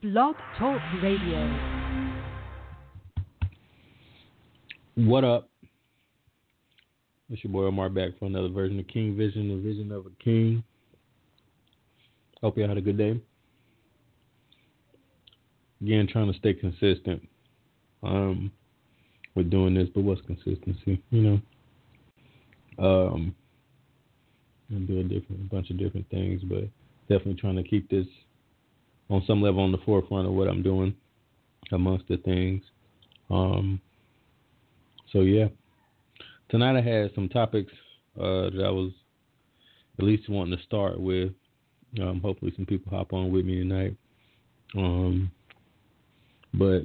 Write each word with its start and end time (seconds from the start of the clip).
Blog 0.00 0.36
Talk 0.56 0.80
Radio. 1.02 1.58
What 4.94 5.24
up? 5.24 5.50
It's 7.28 7.42
your 7.42 7.52
boy 7.52 7.64
Omar 7.64 7.88
back 7.88 8.10
for 8.16 8.26
another 8.26 8.48
version 8.48 8.78
of 8.78 8.86
King 8.86 9.16
Vision, 9.16 9.48
the 9.48 9.56
vision 9.56 9.90
of 9.90 10.06
a 10.06 10.10
king. 10.22 10.62
Hope 12.40 12.56
y'all 12.56 12.68
had 12.68 12.76
a 12.76 12.80
good 12.80 12.96
day. 12.96 13.20
Again, 15.82 16.06
trying 16.06 16.32
to 16.32 16.38
stay 16.38 16.54
consistent 16.54 17.20
um, 18.04 18.52
with 19.34 19.50
doing 19.50 19.74
this, 19.74 19.88
but 19.92 20.04
what's 20.04 20.20
consistency? 20.20 21.02
You 21.10 21.40
know, 22.78 23.08
um, 23.10 23.34
and 24.68 24.86
do 24.86 25.00
a 25.00 25.02
different, 25.02 25.40
a 25.40 25.52
bunch 25.52 25.70
of 25.70 25.76
different 25.76 26.08
things, 26.08 26.40
but 26.44 26.68
definitely 27.08 27.34
trying 27.34 27.56
to 27.56 27.64
keep 27.64 27.90
this 27.90 28.06
on 29.10 29.22
some 29.26 29.42
level 29.42 29.62
on 29.62 29.72
the 29.72 29.78
forefront 29.78 30.26
of 30.26 30.34
what 30.34 30.48
I'm 30.48 30.62
doing 30.62 30.94
amongst 31.72 32.08
the 32.08 32.16
things. 32.18 32.62
Um, 33.30 33.80
so 35.12 35.20
yeah, 35.20 35.48
tonight 36.50 36.78
I 36.78 36.82
had 36.82 37.14
some 37.14 37.28
topics 37.28 37.72
uh, 38.18 38.50
that 38.50 38.64
I 38.66 38.70
was 38.70 38.92
at 39.98 40.04
least 40.04 40.28
wanting 40.28 40.56
to 40.56 40.64
start 40.64 41.00
with. 41.00 41.32
Um, 42.00 42.20
hopefully, 42.20 42.52
some 42.54 42.66
people 42.66 42.96
hop 42.96 43.12
on 43.12 43.32
with 43.32 43.44
me 43.44 43.58
tonight. 43.58 43.96
Um, 44.76 45.30
but 46.52 46.82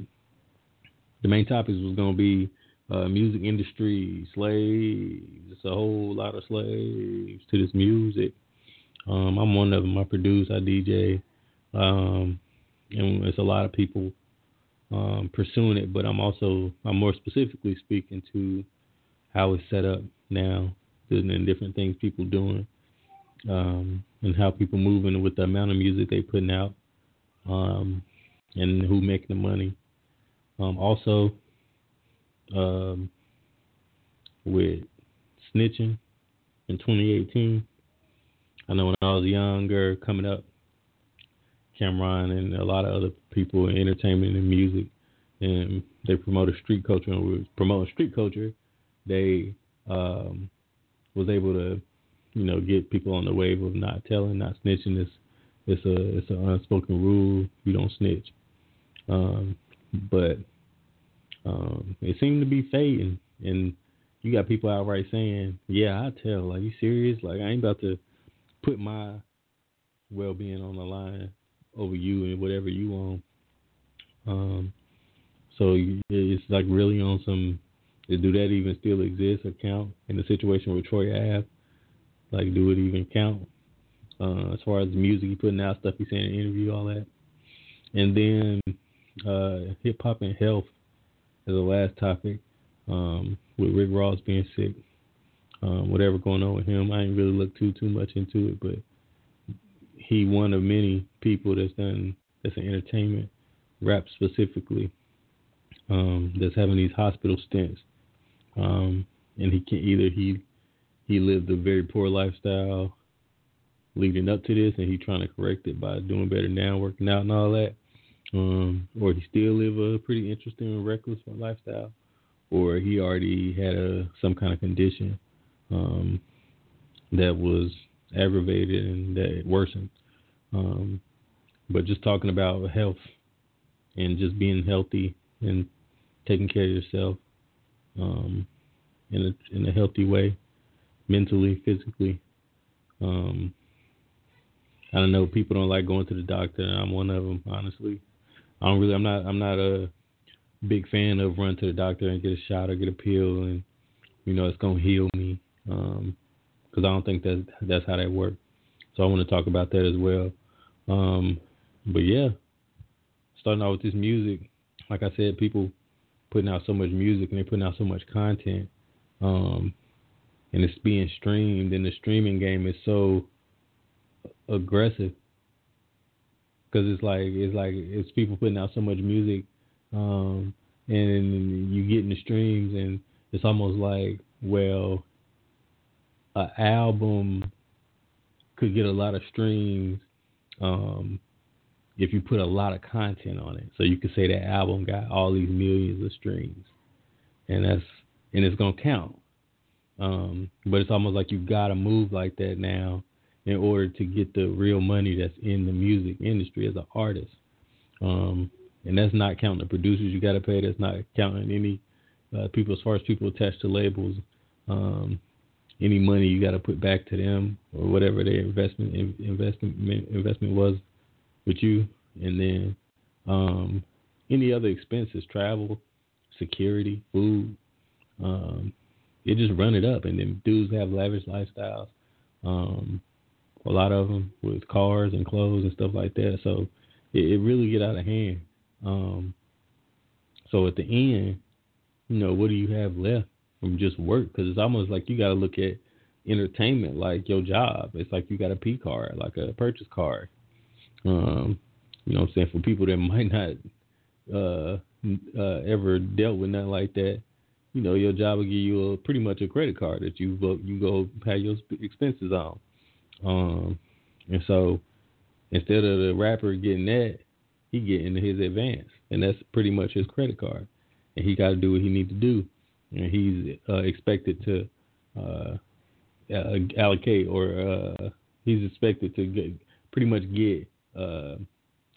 the 1.21 1.27
main 1.27 1.45
topics 1.45 1.77
was 1.77 1.95
going 1.95 2.13
to 2.13 2.17
be 2.17 2.49
uh, 2.89 3.07
music 3.07 3.41
industry, 3.43 4.27
slaves. 4.33 5.25
It's 5.51 5.65
a 5.65 5.69
whole 5.69 6.15
lot 6.15 6.35
of 6.35 6.43
slaves 6.47 7.41
to 7.51 7.61
this 7.65 7.73
music. 7.73 8.33
Um, 9.07 9.37
I'm 9.37 9.55
one 9.55 9.73
of 9.73 9.83
them. 9.83 9.97
I 9.97 10.03
produce, 10.03 10.47
I 10.49 10.59
DJ, 10.59 11.21
um, 11.73 12.39
and 12.91 13.25
it's 13.25 13.37
a 13.37 13.43
lot 13.43 13.65
of 13.65 13.71
people 13.71 14.11
um, 14.91 15.29
pursuing 15.33 15.77
it. 15.77 15.91
But 15.91 16.05
I'm 16.05 16.19
also, 16.19 16.71
I'm 16.85 16.97
more 16.97 17.13
specifically 17.13 17.75
speaking 17.79 18.21
to 18.33 18.63
how 19.33 19.53
it's 19.53 19.63
set 19.69 19.85
up 19.85 20.01
now, 20.29 20.75
and 21.09 21.45
different 21.45 21.75
things 21.75 21.95
people 22.01 22.25
doing, 22.25 22.65
um, 23.49 24.03
and 24.21 24.35
how 24.35 24.49
people 24.49 24.79
moving 24.79 25.21
with 25.21 25.35
the 25.35 25.43
amount 25.43 25.71
of 25.71 25.77
music 25.77 26.09
they 26.09 26.21
putting 26.21 26.49
out, 26.49 26.73
um, 27.47 28.01
and 28.55 28.83
who 28.83 28.99
making 29.01 29.27
the 29.29 29.35
money. 29.35 29.75
Um, 30.59 30.77
also, 30.77 31.31
um, 32.55 33.09
with 34.45 34.81
snitching 35.53 35.97
in 36.67 36.77
2018. 36.77 37.65
I 38.69 38.73
know 38.73 38.87
when 38.87 38.95
I 39.01 39.13
was 39.13 39.25
younger, 39.25 39.95
coming 39.97 40.25
up, 40.25 40.43
Cam'ron 41.83 42.31
and 42.31 42.55
a 42.55 42.63
lot 42.63 42.85
of 42.85 42.95
other 42.95 43.09
people 43.31 43.69
in 43.69 43.77
entertainment 43.77 44.35
and 44.35 44.49
music, 44.49 44.87
and 45.41 45.83
they 46.07 46.15
promoted 46.15 46.55
street 46.63 46.85
culture. 46.85 47.11
And 47.11 47.45
promoting 47.55 47.91
street 47.93 48.15
culture, 48.15 48.51
they 49.05 49.53
um, 49.89 50.49
was 51.15 51.29
able 51.29 51.53
to, 51.53 51.81
you 52.33 52.45
know, 52.45 52.59
get 52.61 52.89
people 52.89 53.13
on 53.13 53.25
the 53.25 53.33
wave 53.33 53.61
of 53.61 53.75
not 53.75 54.03
telling, 54.05 54.37
not 54.37 54.55
snitching. 54.63 54.97
It's 54.97 55.11
it's 55.65 55.85
a 55.85 56.17
it's 56.17 56.29
an 56.29 56.49
unspoken 56.49 57.03
rule. 57.03 57.45
You 57.63 57.73
don't 57.73 57.91
snitch. 57.97 58.27
Um, 59.09 59.55
but 60.09 60.37
um, 61.45 61.95
it 62.01 62.17
seemed 62.19 62.41
to 62.41 62.49
be 62.49 62.67
fading, 62.71 63.19
and 63.43 63.73
you 64.21 64.31
got 64.31 64.47
people 64.47 64.69
outright 64.69 65.05
saying, 65.11 65.59
"Yeah, 65.67 65.99
I 65.99 66.11
tell. 66.21 66.49
Like, 66.49 66.61
you 66.61 66.71
serious? 66.79 67.19
Like, 67.21 67.41
I 67.41 67.45
ain't 67.45 67.63
about 67.63 67.81
to 67.81 67.97
put 68.63 68.79
my 68.79 69.15
well-being 70.09 70.61
on 70.61 70.75
the 70.75 70.83
line 70.83 71.31
over 71.77 71.95
you 71.95 72.25
and 72.25 72.39
whatever 72.39 72.69
you 72.69 72.91
want." 72.91 73.23
Um, 74.27 74.73
so 75.57 75.75
it's 76.09 76.43
like 76.49 76.65
really 76.67 77.01
on 77.01 77.21
some. 77.25 77.59
Do 78.09 78.31
that 78.33 78.45
even 78.45 78.77
still 78.79 79.01
exist 79.01 79.45
or 79.45 79.51
count 79.61 79.91
in 80.09 80.17
the 80.17 80.23
situation 80.23 80.75
with 80.75 80.85
Troy 80.85 81.09
Ave? 81.11 81.47
Like, 82.31 82.53
do 82.53 82.71
it 82.71 82.77
even 82.77 83.05
count? 83.13 83.47
Uh, 84.19 84.53
as 84.53 84.59
far 84.65 84.81
as 84.81 84.89
the 84.89 84.95
music 84.95 85.29
he 85.29 85.35
putting 85.35 85.61
out, 85.61 85.79
stuff 85.79 85.95
he 85.97 86.05
saying 86.09 86.25
in 86.25 86.31
the 86.31 86.39
interview, 86.41 86.73
all 86.73 86.85
that. 86.85 87.05
And 87.93 88.15
then 88.15 88.61
uh, 89.25 89.73
hip 89.83 90.01
hop 90.01 90.21
and 90.21 90.35
health 90.35 90.65
is 91.47 91.53
the 91.53 91.59
last 91.59 91.97
topic. 91.97 92.39
Um, 92.87 93.37
with 93.57 93.73
Rick 93.73 93.89
Ross 93.91 94.19
being 94.25 94.45
sick, 94.55 94.73
um, 95.61 95.89
whatever 95.89 96.17
going 96.17 96.43
on 96.43 96.53
with 96.53 96.65
him, 96.65 96.91
I 96.91 97.03
ain't 97.03 97.15
really 97.15 97.31
look 97.31 97.57
too 97.57 97.71
too 97.71 97.87
much 97.87 98.11
into 98.15 98.49
it, 98.49 98.59
but 98.59 98.75
he 100.13 100.25
one 100.25 100.53
of 100.53 100.61
many 100.61 101.05
people 101.21 101.55
that's 101.55 101.73
done 101.73 102.15
that's 102.43 102.55
in 102.57 102.67
entertainment, 102.67 103.29
rap 103.81 104.05
specifically, 104.15 104.91
um, 105.89 106.33
that's 106.39 106.55
having 106.55 106.75
these 106.75 106.91
hospital 106.95 107.35
stints, 107.47 107.81
um, 108.55 109.05
and 109.39 109.51
he 109.51 109.59
can 109.61 109.79
either 109.79 110.09
he 110.13 110.39
he 111.07 111.19
lived 111.19 111.49
a 111.49 111.55
very 111.55 111.83
poor 111.83 112.07
lifestyle 112.07 112.95
leading 113.95 114.29
up 114.29 114.43
to 114.43 114.53
this, 114.53 114.77
and 114.77 114.87
he 114.87 114.97
trying 114.97 115.21
to 115.21 115.27
correct 115.27 115.67
it 115.67 115.79
by 115.79 115.99
doing 115.99 116.29
better 116.29 116.47
now, 116.47 116.77
working 116.77 117.09
out 117.09 117.21
and 117.21 117.31
all 117.31 117.51
that, 117.51 117.73
um, 118.33 118.87
or 119.01 119.13
he 119.13 119.23
still 119.29 119.53
live 119.53 119.77
a 119.77 119.97
pretty 119.97 120.31
interesting 120.31 120.67
and 120.67 120.85
reckless 120.85 121.19
lifestyle, 121.25 121.91
or 122.51 122.75
he 122.75 122.99
already 122.99 123.53
had 123.53 123.73
a 123.75 124.07
some 124.21 124.35
kind 124.35 124.53
of 124.53 124.59
condition 124.59 125.17
um, 125.71 126.21
that 127.11 127.35
was 127.35 127.71
aggravated 128.15 128.85
and 128.85 129.17
that 129.17 129.41
worsened. 129.43 129.89
Um, 130.53 131.01
but 131.69 131.85
just 131.85 132.03
talking 132.03 132.29
about 132.29 132.69
health 132.69 132.97
and 133.95 134.17
just 134.17 134.37
being 134.37 134.63
healthy 134.63 135.15
and 135.41 135.67
taking 136.27 136.47
care 136.47 136.63
of 136.63 136.69
yourself 136.69 137.17
um, 137.99 138.45
in 139.11 139.21
a 139.21 139.55
in 139.55 139.67
a 139.67 139.71
healthy 139.71 140.05
way, 140.05 140.37
mentally, 141.07 141.61
physically. 141.65 142.19
Um, 143.01 143.53
I 144.93 144.97
don't 144.97 145.11
know. 145.11 145.25
People 145.25 145.55
don't 145.55 145.69
like 145.69 145.87
going 145.87 146.05
to 146.07 146.13
the 146.13 146.21
doctor, 146.21 146.63
I'm 146.63 146.91
one 146.91 147.09
of 147.09 147.23
them, 147.23 147.43
honestly. 147.49 147.99
I 148.61 148.67
don't 148.67 148.79
really. 148.79 148.93
I'm 148.93 149.03
not. 149.03 149.25
I'm 149.25 149.39
not 149.39 149.59
a 149.59 149.89
big 150.67 150.87
fan 150.89 151.19
of 151.19 151.37
run 151.37 151.57
to 151.57 151.65
the 151.65 151.73
doctor 151.73 152.07
and 152.07 152.21
get 152.21 152.31
a 152.31 152.41
shot 152.47 152.69
or 152.69 152.75
get 152.75 152.87
a 152.87 152.93
pill 152.93 153.43
and 153.43 153.63
you 154.23 154.33
know 154.33 154.45
it's 154.45 154.57
gonna 154.57 154.79
heal 154.79 155.09
me. 155.15 155.39
Um, 155.69 156.15
because 156.69 156.85
I 156.85 156.89
don't 156.89 157.05
think 157.05 157.21
that 157.23 157.45
that's 157.61 157.85
how 157.85 157.97
that 157.97 158.11
works. 158.11 158.37
So 158.95 159.03
I 159.03 159.05
want 159.05 159.27
to 159.27 159.29
talk 159.29 159.47
about 159.47 159.69
that 159.71 159.85
as 159.85 159.97
well. 159.97 160.31
Um, 160.87 161.39
but 161.85 161.99
yeah, 161.99 162.29
starting 163.39 163.63
out 163.63 163.71
with 163.71 163.83
this 163.83 163.93
music, 163.93 164.49
like 164.89 165.03
I 165.03 165.11
said, 165.15 165.37
people 165.37 165.71
putting 166.31 166.49
out 166.49 166.63
so 166.65 166.73
much 166.73 166.89
music 166.89 167.29
and 167.29 167.37
they're 167.37 167.45
putting 167.45 167.63
out 167.63 167.75
so 167.77 167.83
much 167.83 168.01
content, 168.11 168.69
um, 169.21 169.73
and 170.51 170.63
it's 170.63 170.77
being 170.79 171.09
streamed, 171.17 171.73
and 171.73 171.85
the 171.85 171.91
streaming 171.99 172.39
game 172.39 172.67
is 172.67 172.75
so 172.85 173.25
aggressive. 174.49 175.11
Because 176.71 176.87
it's 176.91 177.03
like 177.03 177.21
it's 177.21 177.53
like 177.53 177.73
it's 177.73 178.11
people 178.11 178.35
putting 178.35 178.57
out 178.57 178.71
so 178.73 178.81
much 178.81 178.97
music, 178.97 179.45
um, 179.93 180.53
and 180.87 181.73
you 181.73 181.87
get 181.87 181.99
in 181.99 182.09
the 182.09 182.19
streams, 182.21 182.73
and 182.73 182.99
it's 183.31 183.45
almost 183.45 183.77
like 183.77 184.19
well, 184.41 185.03
an 186.35 186.49
album 186.57 187.51
could 188.55 188.73
get 188.73 188.85
a 188.85 188.91
lot 188.91 189.15
of 189.15 189.21
streams 189.29 189.99
um, 190.63 191.19
if 191.97 192.13
you 192.13 192.21
put 192.21 192.39
a 192.39 192.45
lot 192.45 192.73
of 192.73 192.81
content 192.81 193.39
on 193.39 193.57
it. 193.57 193.69
So 193.77 193.83
you 193.83 193.97
could 193.97 194.11
say 194.15 194.27
that 194.27 194.45
album 194.45 194.85
got 194.85 195.11
all 195.11 195.33
these 195.33 195.49
millions 195.49 196.03
of 196.03 196.11
streams, 196.13 196.65
and 197.49 197.63
that's 197.63 197.83
and 198.33 198.43
it's 198.43 198.55
gonna 198.55 198.73
count. 198.73 199.15
Um, 199.99 200.49
but 200.65 200.81
it's 200.81 200.89
almost 200.89 201.15
like 201.15 201.31
you 201.31 201.39
gotta 201.39 201.75
move 201.75 202.11
like 202.11 202.35
that 202.37 202.57
now 202.57 203.03
in 203.45 203.57
order 203.57 203.89
to 203.89 204.05
get 204.05 204.33
the 204.33 204.47
real 204.47 204.79
money 204.79 205.19
that's 205.19 205.37
in 205.43 205.65
the 205.65 205.71
music 205.71 206.19
industry 206.21 206.67
as 206.67 206.75
an 206.75 206.85
artist. 206.95 207.31
Um, 208.01 208.49
and 208.85 208.97
that's 208.97 209.13
not 209.13 209.37
counting 209.37 209.59
the 209.59 209.65
producers 209.65 210.05
you 210.05 210.21
got 210.21 210.33
to 210.33 210.41
pay. 210.41 210.61
That's 210.61 210.79
not 210.79 210.95
counting 211.15 211.51
any 211.51 211.79
uh, 212.37 212.47
people 212.53 212.73
as 212.73 212.81
far 212.81 212.95
as 212.95 213.01
people 213.03 213.27
attached 213.27 213.61
to 213.61 213.67
labels. 213.67 214.15
Um, 214.67 215.19
any 215.81 215.99
money 215.99 216.27
you 216.27 216.41
got 216.41 216.51
to 216.51 216.59
put 216.59 216.79
back 216.79 217.05
to 217.07 217.17
them 217.17 217.57
or 217.77 217.87
whatever 217.87 218.23
their 218.23 218.39
investment 218.39 218.93
investment 219.19 220.07
investment 220.09 220.53
was 220.53 220.75
with 221.45 221.57
you, 221.61 221.87
and 222.21 222.39
then 222.39 222.75
um, 223.27 223.83
any 224.29 224.53
other 224.53 224.67
expenses, 224.67 225.23
travel, 225.31 225.79
security, 226.39 227.01
food. 227.11 227.55
Um, 228.23 228.73
it 229.25 229.37
just 229.37 229.57
run 229.57 229.73
it 229.73 229.85
up, 229.85 230.05
and 230.05 230.19
then 230.19 230.41
dudes 230.45 230.73
have 230.73 230.89
lavish 230.89 231.25
lifestyles. 231.25 231.87
Um, 232.43 233.01
a 233.65 233.69
lot 233.69 233.91
of 233.91 234.09
them 234.09 234.33
with 234.41 234.67
cars 234.67 235.13
and 235.13 235.25
clothes 235.25 235.63
and 235.63 235.73
stuff 235.73 235.91
like 235.93 236.13
that. 236.15 236.39
So 236.43 236.67
it, 237.13 237.31
it 237.31 237.37
really 237.39 237.69
get 237.71 237.81
out 237.81 237.97
of 237.97 238.05
hand. 238.05 238.41
Um, 238.85 239.33
so 240.51 240.67
at 240.67 240.75
the 240.75 240.83
end, 240.83 241.39
you 242.09 242.19
know, 242.19 242.33
what 242.33 242.49
do 242.49 242.55
you 242.55 242.73
have 242.75 242.97
left 242.97 243.27
from 243.63 243.77
just 243.77 243.97
work? 243.97 244.27
Because 244.27 244.49
it's 244.49 244.59
almost 244.59 244.91
like 244.91 245.09
you 245.09 245.17
got 245.17 245.29
to 245.29 245.33
look 245.33 245.57
at 245.57 245.77
entertainment 246.27 246.97
like 246.97 247.29
your 247.29 247.41
job. 247.41 247.91
It's 247.93 248.11
like 248.11 248.29
you 248.29 248.37
got 248.37 248.51
a 248.51 248.55
P 248.57 248.77
card, 248.77 249.15
like 249.17 249.37
a 249.37 249.53
purchase 249.53 249.87
card. 249.89 250.27
Um, 251.05 251.57
You 252.05 252.13
know 252.13 252.21
what 252.21 252.29
I'm 252.29 252.33
saying? 252.35 252.49
For 252.51 252.59
people 252.59 252.85
that 252.85 252.97
might 253.13 253.31
not 253.31 253.55
uh, 254.33 254.77
uh, 255.37 255.59
ever 255.65 255.99
dealt 255.99 256.37
with 256.37 256.49
nothing 256.49 256.67
like 256.67 256.93
that, 256.95 257.21
you 257.73 257.81
know, 257.81 257.93
your 257.93 258.11
job 258.11 258.37
will 258.37 258.43
give 258.43 258.53
you 258.53 258.91
a, 258.91 258.97
pretty 258.97 259.19
much 259.19 259.41
a 259.41 259.47
credit 259.47 259.79
card 259.79 260.01
that 260.01 260.19
you 260.19 260.35
go, 260.35 260.59
you 260.63 260.79
go 260.79 261.07
pay 261.23 261.37
your 261.37 261.55
expenses 261.81 262.31
on. 262.31 262.59
Um, 263.25 263.79
and 264.29 264.43
so 264.45 264.79
instead 265.51 265.83
of 265.83 265.99
the 265.99 266.13
rapper 266.13 266.53
getting 266.53 266.85
that, 266.85 267.19
he 267.71 267.79
getting 267.79 268.15
his 268.15 268.39
advance, 268.39 268.89
and 269.09 269.23
that's 269.23 269.37
pretty 269.53 269.71
much 269.71 269.93
his 269.93 270.05
credit 270.07 270.37
card. 270.37 270.67
And 271.15 271.25
he 271.25 271.35
got 271.35 271.49
to 271.49 271.55
do 271.55 271.71
what 271.71 271.81
he 271.81 271.89
need 271.89 272.09
to 272.09 272.15
do, 272.15 272.45
he's 272.93 273.57
uh, 273.69 273.83
expected 273.83 274.43
to 274.45 274.69
uh, 275.19 275.57
allocate 276.77 277.27
or 277.27 277.59
uh, 277.59 278.09
he's 278.45 278.65
expected 278.69 279.15
to 279.15 279.25
get 279.25 279.51
pretty 279.91 280.07
much 280.07 280.23
get. 280.33 280.67
Uh, 280.97 281.35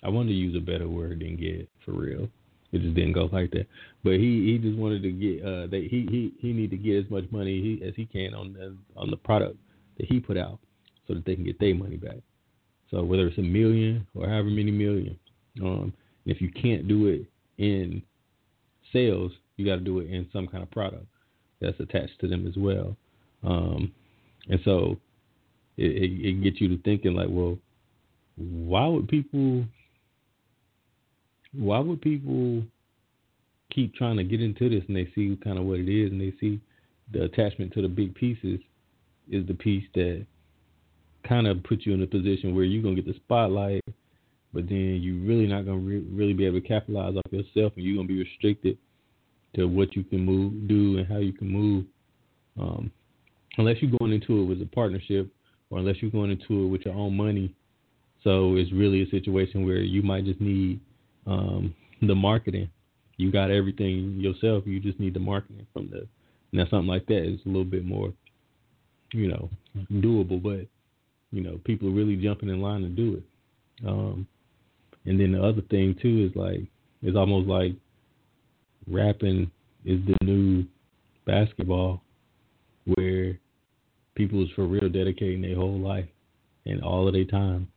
I 0.02 0.08
wanted 0.08 0.30
to 0.30 0.34
use 0.34 0.56
a 0.56 0.60
better 0.60 0.88
word 0.88 1.20
than 1.20 1.36
get 1.36 1.68
for 1.84 1.92
real. 1.92 2.28
It 2.72 2.82
just 2.82 2.94
didn't 2.94 3.12
go 3.12 3.28
like 3.32 3.50
that. 3.52 3.66
But 4.02 4.14
he 4.14 4.52
he 4.52 4.58
just 4.58 4.76
wanted 4.76 5.02
to 5.02 5.12
get 5.12 5.42
uh 5.42 5.66
that 5.68 5.86
he 5.90 6.06
he 6.10 6.32
he 6.38 6.52
need 6.52 6.70
to 6.70 6.76
get 6.76 7.04
as 7.04 7.10
much 7.10 7.24
money 7.30 7.60
he, 7.60 7.86
as 7.86 7.94
he 7.94 8.06
can 8.06 8.34
on 8.34 8.52
the 8.52 8.76
on 8.96 9.10
the 9.10 9.16
product 9.16 9.56
that 9.98 10.06
he 10.06 10.20
put 10.20 10.36
out 10.36 10.58
so 11.06 11.14
that 11.14 11.24
they 11.24 11.34
can 11.34 11.44
get 11.44 11.58
their 11.58 11.74
money 11.74 11.96
back. 11.96 12.18
So 12.90 13.02
whether 13.02 13.26
it's 13.26 13.38
a 13.38 13.42
million 13.42 14.06
or 14.14 14.28
however 14.28 14.48
many 14.48 14.70
million, 14.70 15.18
um, 15.62 15.92
if 16.24 16.40
you 16.40 16.50
can't 16.50 16.86
do 16.86 17.06
it 17.06 17.26
in 17.58 18.02
sales, 18.92 19.32
you 19.56 19.66
got 19.66 19.76
to 19.76 19.80
do 19.80 19.98
it 20.00 20.10
in 20.10 20.28
some 20.32 20.46
kind 20.46 20.62
of 20.62 20.70
product 20.70 21.06
that's 21.60 21.78
attached 21.80 22.20
to 22.20 22.28
them 22.28 22.46
as 22.46 22.54
well. 22.56 22.96
Um, 23.42 23.92
and 24.48 24.60
so 24.64 24.96
it, 25.76 25.90
it, 25.90 26.28
it 26.28 26.42
gets 26.42 26.60
you 26.60 26.68
to 26.68 26.82
thinking 26.82 27.14
like, 27.14 27.28
well, 27.30 27.58
why 28.36 28.86
would 28.86 29.08
people 29.08 29.64
why 31.52 31.78
would 31.78 32.02
people 32.02 32.62
keep 33.72 33.94
trying 33.94 34.16
to 34.16 34.24
get 34.24 34.42
into 34.42 34.68
this 34.68 34.82
and 34.88 34.96
they 34.96 35.10
see 35.14 35.38
kind 35.42 35.58
of 35.58 35.64
what 35.64 35.80
it 35.80 35.88
is 35.88 36.12
and 36.12 36.20
they 36.20 36.34
see 36.38 36.60
the 37.12 37.24
attachment 37.24 37.72
to 37.72 37.82
the 37.82 37.88
big 37.88 38.14
pieces 38.14 38.60
is 39.30 39.46
the 39.46 39.54
piece 39.54 39.84
that 39.94 40.26
kind 41.26 41.46
of 41.46 41.62
puts 41.64 41.86
you 41.86 41.94
in 41.94 42.02
a 42.02 42.06
position 42.06 42.54
where 42.54 42.64
you're 42.64 42.82
gonna 42.82 42.94
get 42.94 43.06
the 43.06 43.14
spotlight, 43.14 43.82
but 44.52 44.68
then 44.68 45.00
you're 45.02 45.26
really 45.26 45.46
not 45.46 45.64
gonna 45.64 45.78
re- 45.78 46.06
really 46.10 46.32
be 46.32 46.46
able 46.46 46.60
to 46.60 46.66
capitalize 46.66 47.16
off 47.16 47.32
yourself, 47.32 47.72
and 47.76 47.84
you're 47.84 47.96
gonna 47.96 48.06
be 48.06 48.18
restricted 48.18 48.78
to 49.54 49.66
what 49.66 49.96
you 49.96 50.04
can 50.04 50.24
move, 50.24 50.68
do, 50.68 50.98
and 50.98 51.06
how 51.06 51.18
you 51.18 51.32
can 51.32 51.48
move. 51.48 51.84
Um, 52.58 52.90
unless 53.58 53.76
you're 53.80 53.96
going 53.98 54.12
into 54.12 54.42
it 54.42 54.44
with 54.44 54.60
a 54.62 54.66
partnership, 54.66 55.30
or 55.70 55.78
unless 55.78 55.96
you're 56.00 56.10
going 56.10 56.30
into 56.30 56.64
it 56.64 56.68
with 56.68 56.82
your 56.82 56.94
own 56.94 57.16
money. 57.16 57.54
So 58.22 58.56
it's 58.56 58.72
really 58.72 59.02
a 59.02 59.10
situation 59.10 59.64
where 59.66 59.78
you 59.78 60.02
might 60.02 60.24
just 60.24 60.40
need 60.40 60.80
um, 61.26 61.74
the 62.02 62.14
marketing. 62.14 62.70
You 63.16 63.32
got 63.32 63.50
everything 63.50 64.18
yourself. 64.20 64.64
You 64.66 64.80
just 64.80 65.00
need 65.00 65.14
the 65.14 65.20
marketing 65.20 65.66
from 65.72 65.88
the. 65.90 66.06
Now 66.52 66.64
something 66.70 66.86
like 66.86 67.06
that 67.06 67.24
is 67.24 67.40
a 67.44 67.48
little 67.48 67.64
bit 67.64 67.84
more, 67.84 68.12
you 69.12 69.28
know, 69.28 69.50
doable. 69.92 70.42
But 70.42 70.66
you 71.32 71.42
know, 71.42 71.60
people 71.64 71.88
are 71.88 71.92
really 71.92 72.16
jumping 72.16 72.48
in 72.48 72.60
line 72.60 72.82
to 72.82 72.88
do 72.88 73.16
it. 73.16 73.86
Um, 73.86 74.26
and 75.04 75.20
then 75.20 75.32
the 75.32 75.42
other 75.42 75.62
thing 75.62 75.96
too 76.00 76.28
is 76.30 76.36
like 76.36 76.60
it's 77.02 77.16
almost 77.16 77.48
like 77.48 77.72
rapping 78.86 79.50
is 79.84 80.00
the 80.06 80.16
new 80.24 80.64
basketball, 81.26 82.02
where 82.94 83.38
people 84.14 84.42
is 84.42 84.50
for 84.54 84.66
real 84.66 84.88
dedicating 84.88 85.42
their 85.42 85.56
whole 85.56 85.78
life 85.78 86.08
and 86.64 86.82
all 86.82 87.06
of 87.06 87.14
their 87.14 87.24
time 87.24 87.68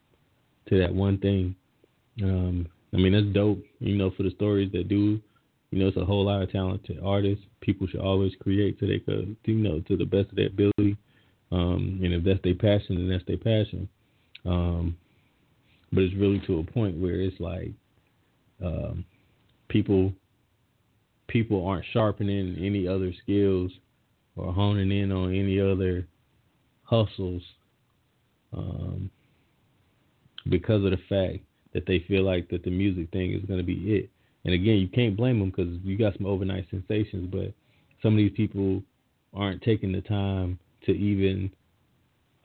to 0.68 0.80
that 0.80 0.94
one 0.94 1.18
thing. 1.18 1.56
Um, 2.24 2.68
I 2.94 2.98
mean, 2.98 3.14
that's 3.14 3.34
dope, 3.34 3.64
you 3.80 3.96
know, 3.96 4.12
for 4.16 4.24
the 4.24 4.32
stories 4.32 4.72
that 4.74 4.88
do. 4.88 5.20
You 5.72 5.80
know, 5.80 5.88
it's 5.88 5.98
a 5.98 6.06
whole 6.06 6.26
lot 6.26 6.42
of 6.42 6.52
talented 6.52 7.00
artists. 7.04 7.46
People 7.62 7.88
should 7.88 8.00
always 8.00 8.34
create 8.42 8.78
so 8.80 8.88
they 8.88 9.00
could, 9.00 9.36
you 9.46 9.56
know, 9.56 9.80
to 9.82 9.96
the 9.96 10.06
best 10.06 10.30
of 10.30 10.36
their 10.36 10.48
ability. 10.48 10.98
Um, 11.52 12.00
and 12.04 12.14
if 12.14 12.24
that's 12.24 12.42
their 12.44 12.56
passion, 12.56 12.96
then 12.96 13.10
that's 13.10 13.26
their 13.26 13.38
passion. 13.38 13.88
Um, 14.46 14.98
but 15.92 16.04
it's 16.04 16.16
really 16.16 16.40
to 16.48 16.60
a 16.60 16.64
point 16.64 16.98
where 16.98 17.22
it's 17.22 17.40
like 17.40 17.72
um, 18.64 19.06
people 19.68 20.14
people 21.30 21.66
aren't 21.66 21.86
sharpening 21.94 22.56
any 22.60 22.88
other 22.88 23.14
skills 23.24 23.72
or 24.36 24.52
honing 24.52 24.92
in 24.92 25.12
on 25.12 25.34
any 25.34 25.60
other 25.60 26.08
hustles 26.84 27.42
um, 28.54 29.10
because 30.50 30.84
of 30.84 30.92
the 30.92 30.98
fact 31.08 31.44
that 31.74 31.86
they 31.86 32.04
feel 32.08 32.24
like 32.24 32.50
that 32.50 32.64
the 32.64 32.72
music 32.72 33.12
thing 33.12 33.34
is 33.34 33.46
going 33.46 33.60
to 33.60 33.66
be 33.66 33.96
it. 33.96 34.10
And 34.46 34.54
again, 34.54 34.78
you 34.78 34.88
can't 34.88 35.16
blame 35.16 35.40
them 35.40 35.50
because 35.50 35.78
you 35.84 35.98
got 35.98 36.18
some 36.18 36.26
overnight 36.26 36.66
sensations, 36.72 37.30
but 37.32 37.54
some 38.02 38.14
of 38.14 38.18
these 38.18 38.32
people 38.36 38.82
aren't 39.34 39.62
taking 39.62 39.92
the 39.92 40.02
time 40.02 40.58
to 40.86 40.92
even 40.92 41.52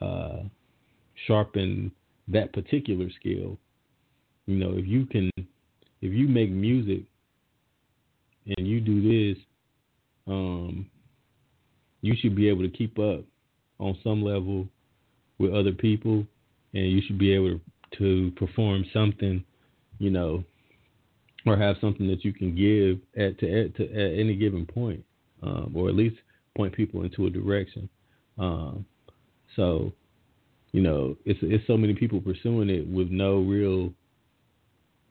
uh, 0.01 0.41
sharpen 1.27 1.91
that 2.29 2.53
particular 2.53 3.09
skill. 3.19 3.57
You 4.47 4.57
know, 4.57 4.73
if 4.77 4.87
you 4.87 5.07
can, 5.07 5.31
if 5.37 6.13
you 6.13 6.29
make 6.29 6.51
music 6.51 7.05
and 8.47 8.67
you 8.67 8.81
do 8.81 9.33
this, 9.35 9.43
um, 10.27 10.87
you 12.03 12.15
should 12.21 12.37
be 12.37 12.49
able 12.49 12.63
to 12.63 12.69
keep 12.69 12.99
up 12.99 13.25
on 13.79 13.97
some 14.03 14.23
level 14.23 14.69
with 15.39 15.55
other 15.55 15.73
people, 15.73 16.25
and 16.75 16.93
you 16.93 17.03
should 17.07 17.19
be 17.19 17.33
able 17.33 17.61
to 17.99 18.33
perform 18.37 18.85
something, 18.93 19.45
you 19.99 20.11
know, 20.11 20.45
or 21.47 21.57
have 21.57 21.77
something 21.81 22.07
that 22.09 22.25
you 22.25 22.33
can 22.33 22.55
give 22.55 22.99
at 23.23 23.39
to 23.39 23.65
at, 23.65 23.77
to, 23.77 23.85
at 23.93 24.19
any 24.19 24.35
given 24.37 24.67
point, 24.67 25.05
um, 25.43 25.73
or 25.75 25.89
at 25.89 25.95
least 25.95 26.17
point 26.57 26.75
people 26.75 27.03
into 27.03 27.27
a 27.27 27.31
direction. 27.31 27.89
Um, 28.39 28.85
so, 29.57 29.93
you 30.73 30.83
know, 30.83 31.17
it's 31.25 31.39
it's 31.43 31.67
so 31.67 31.77
many 31.77 31.95
people 31.95 32.21
pursuing 32.21 32.71
it 32.71 32.87
with 32.87 33.11
no 33.11 33.39
real 33.39 33.93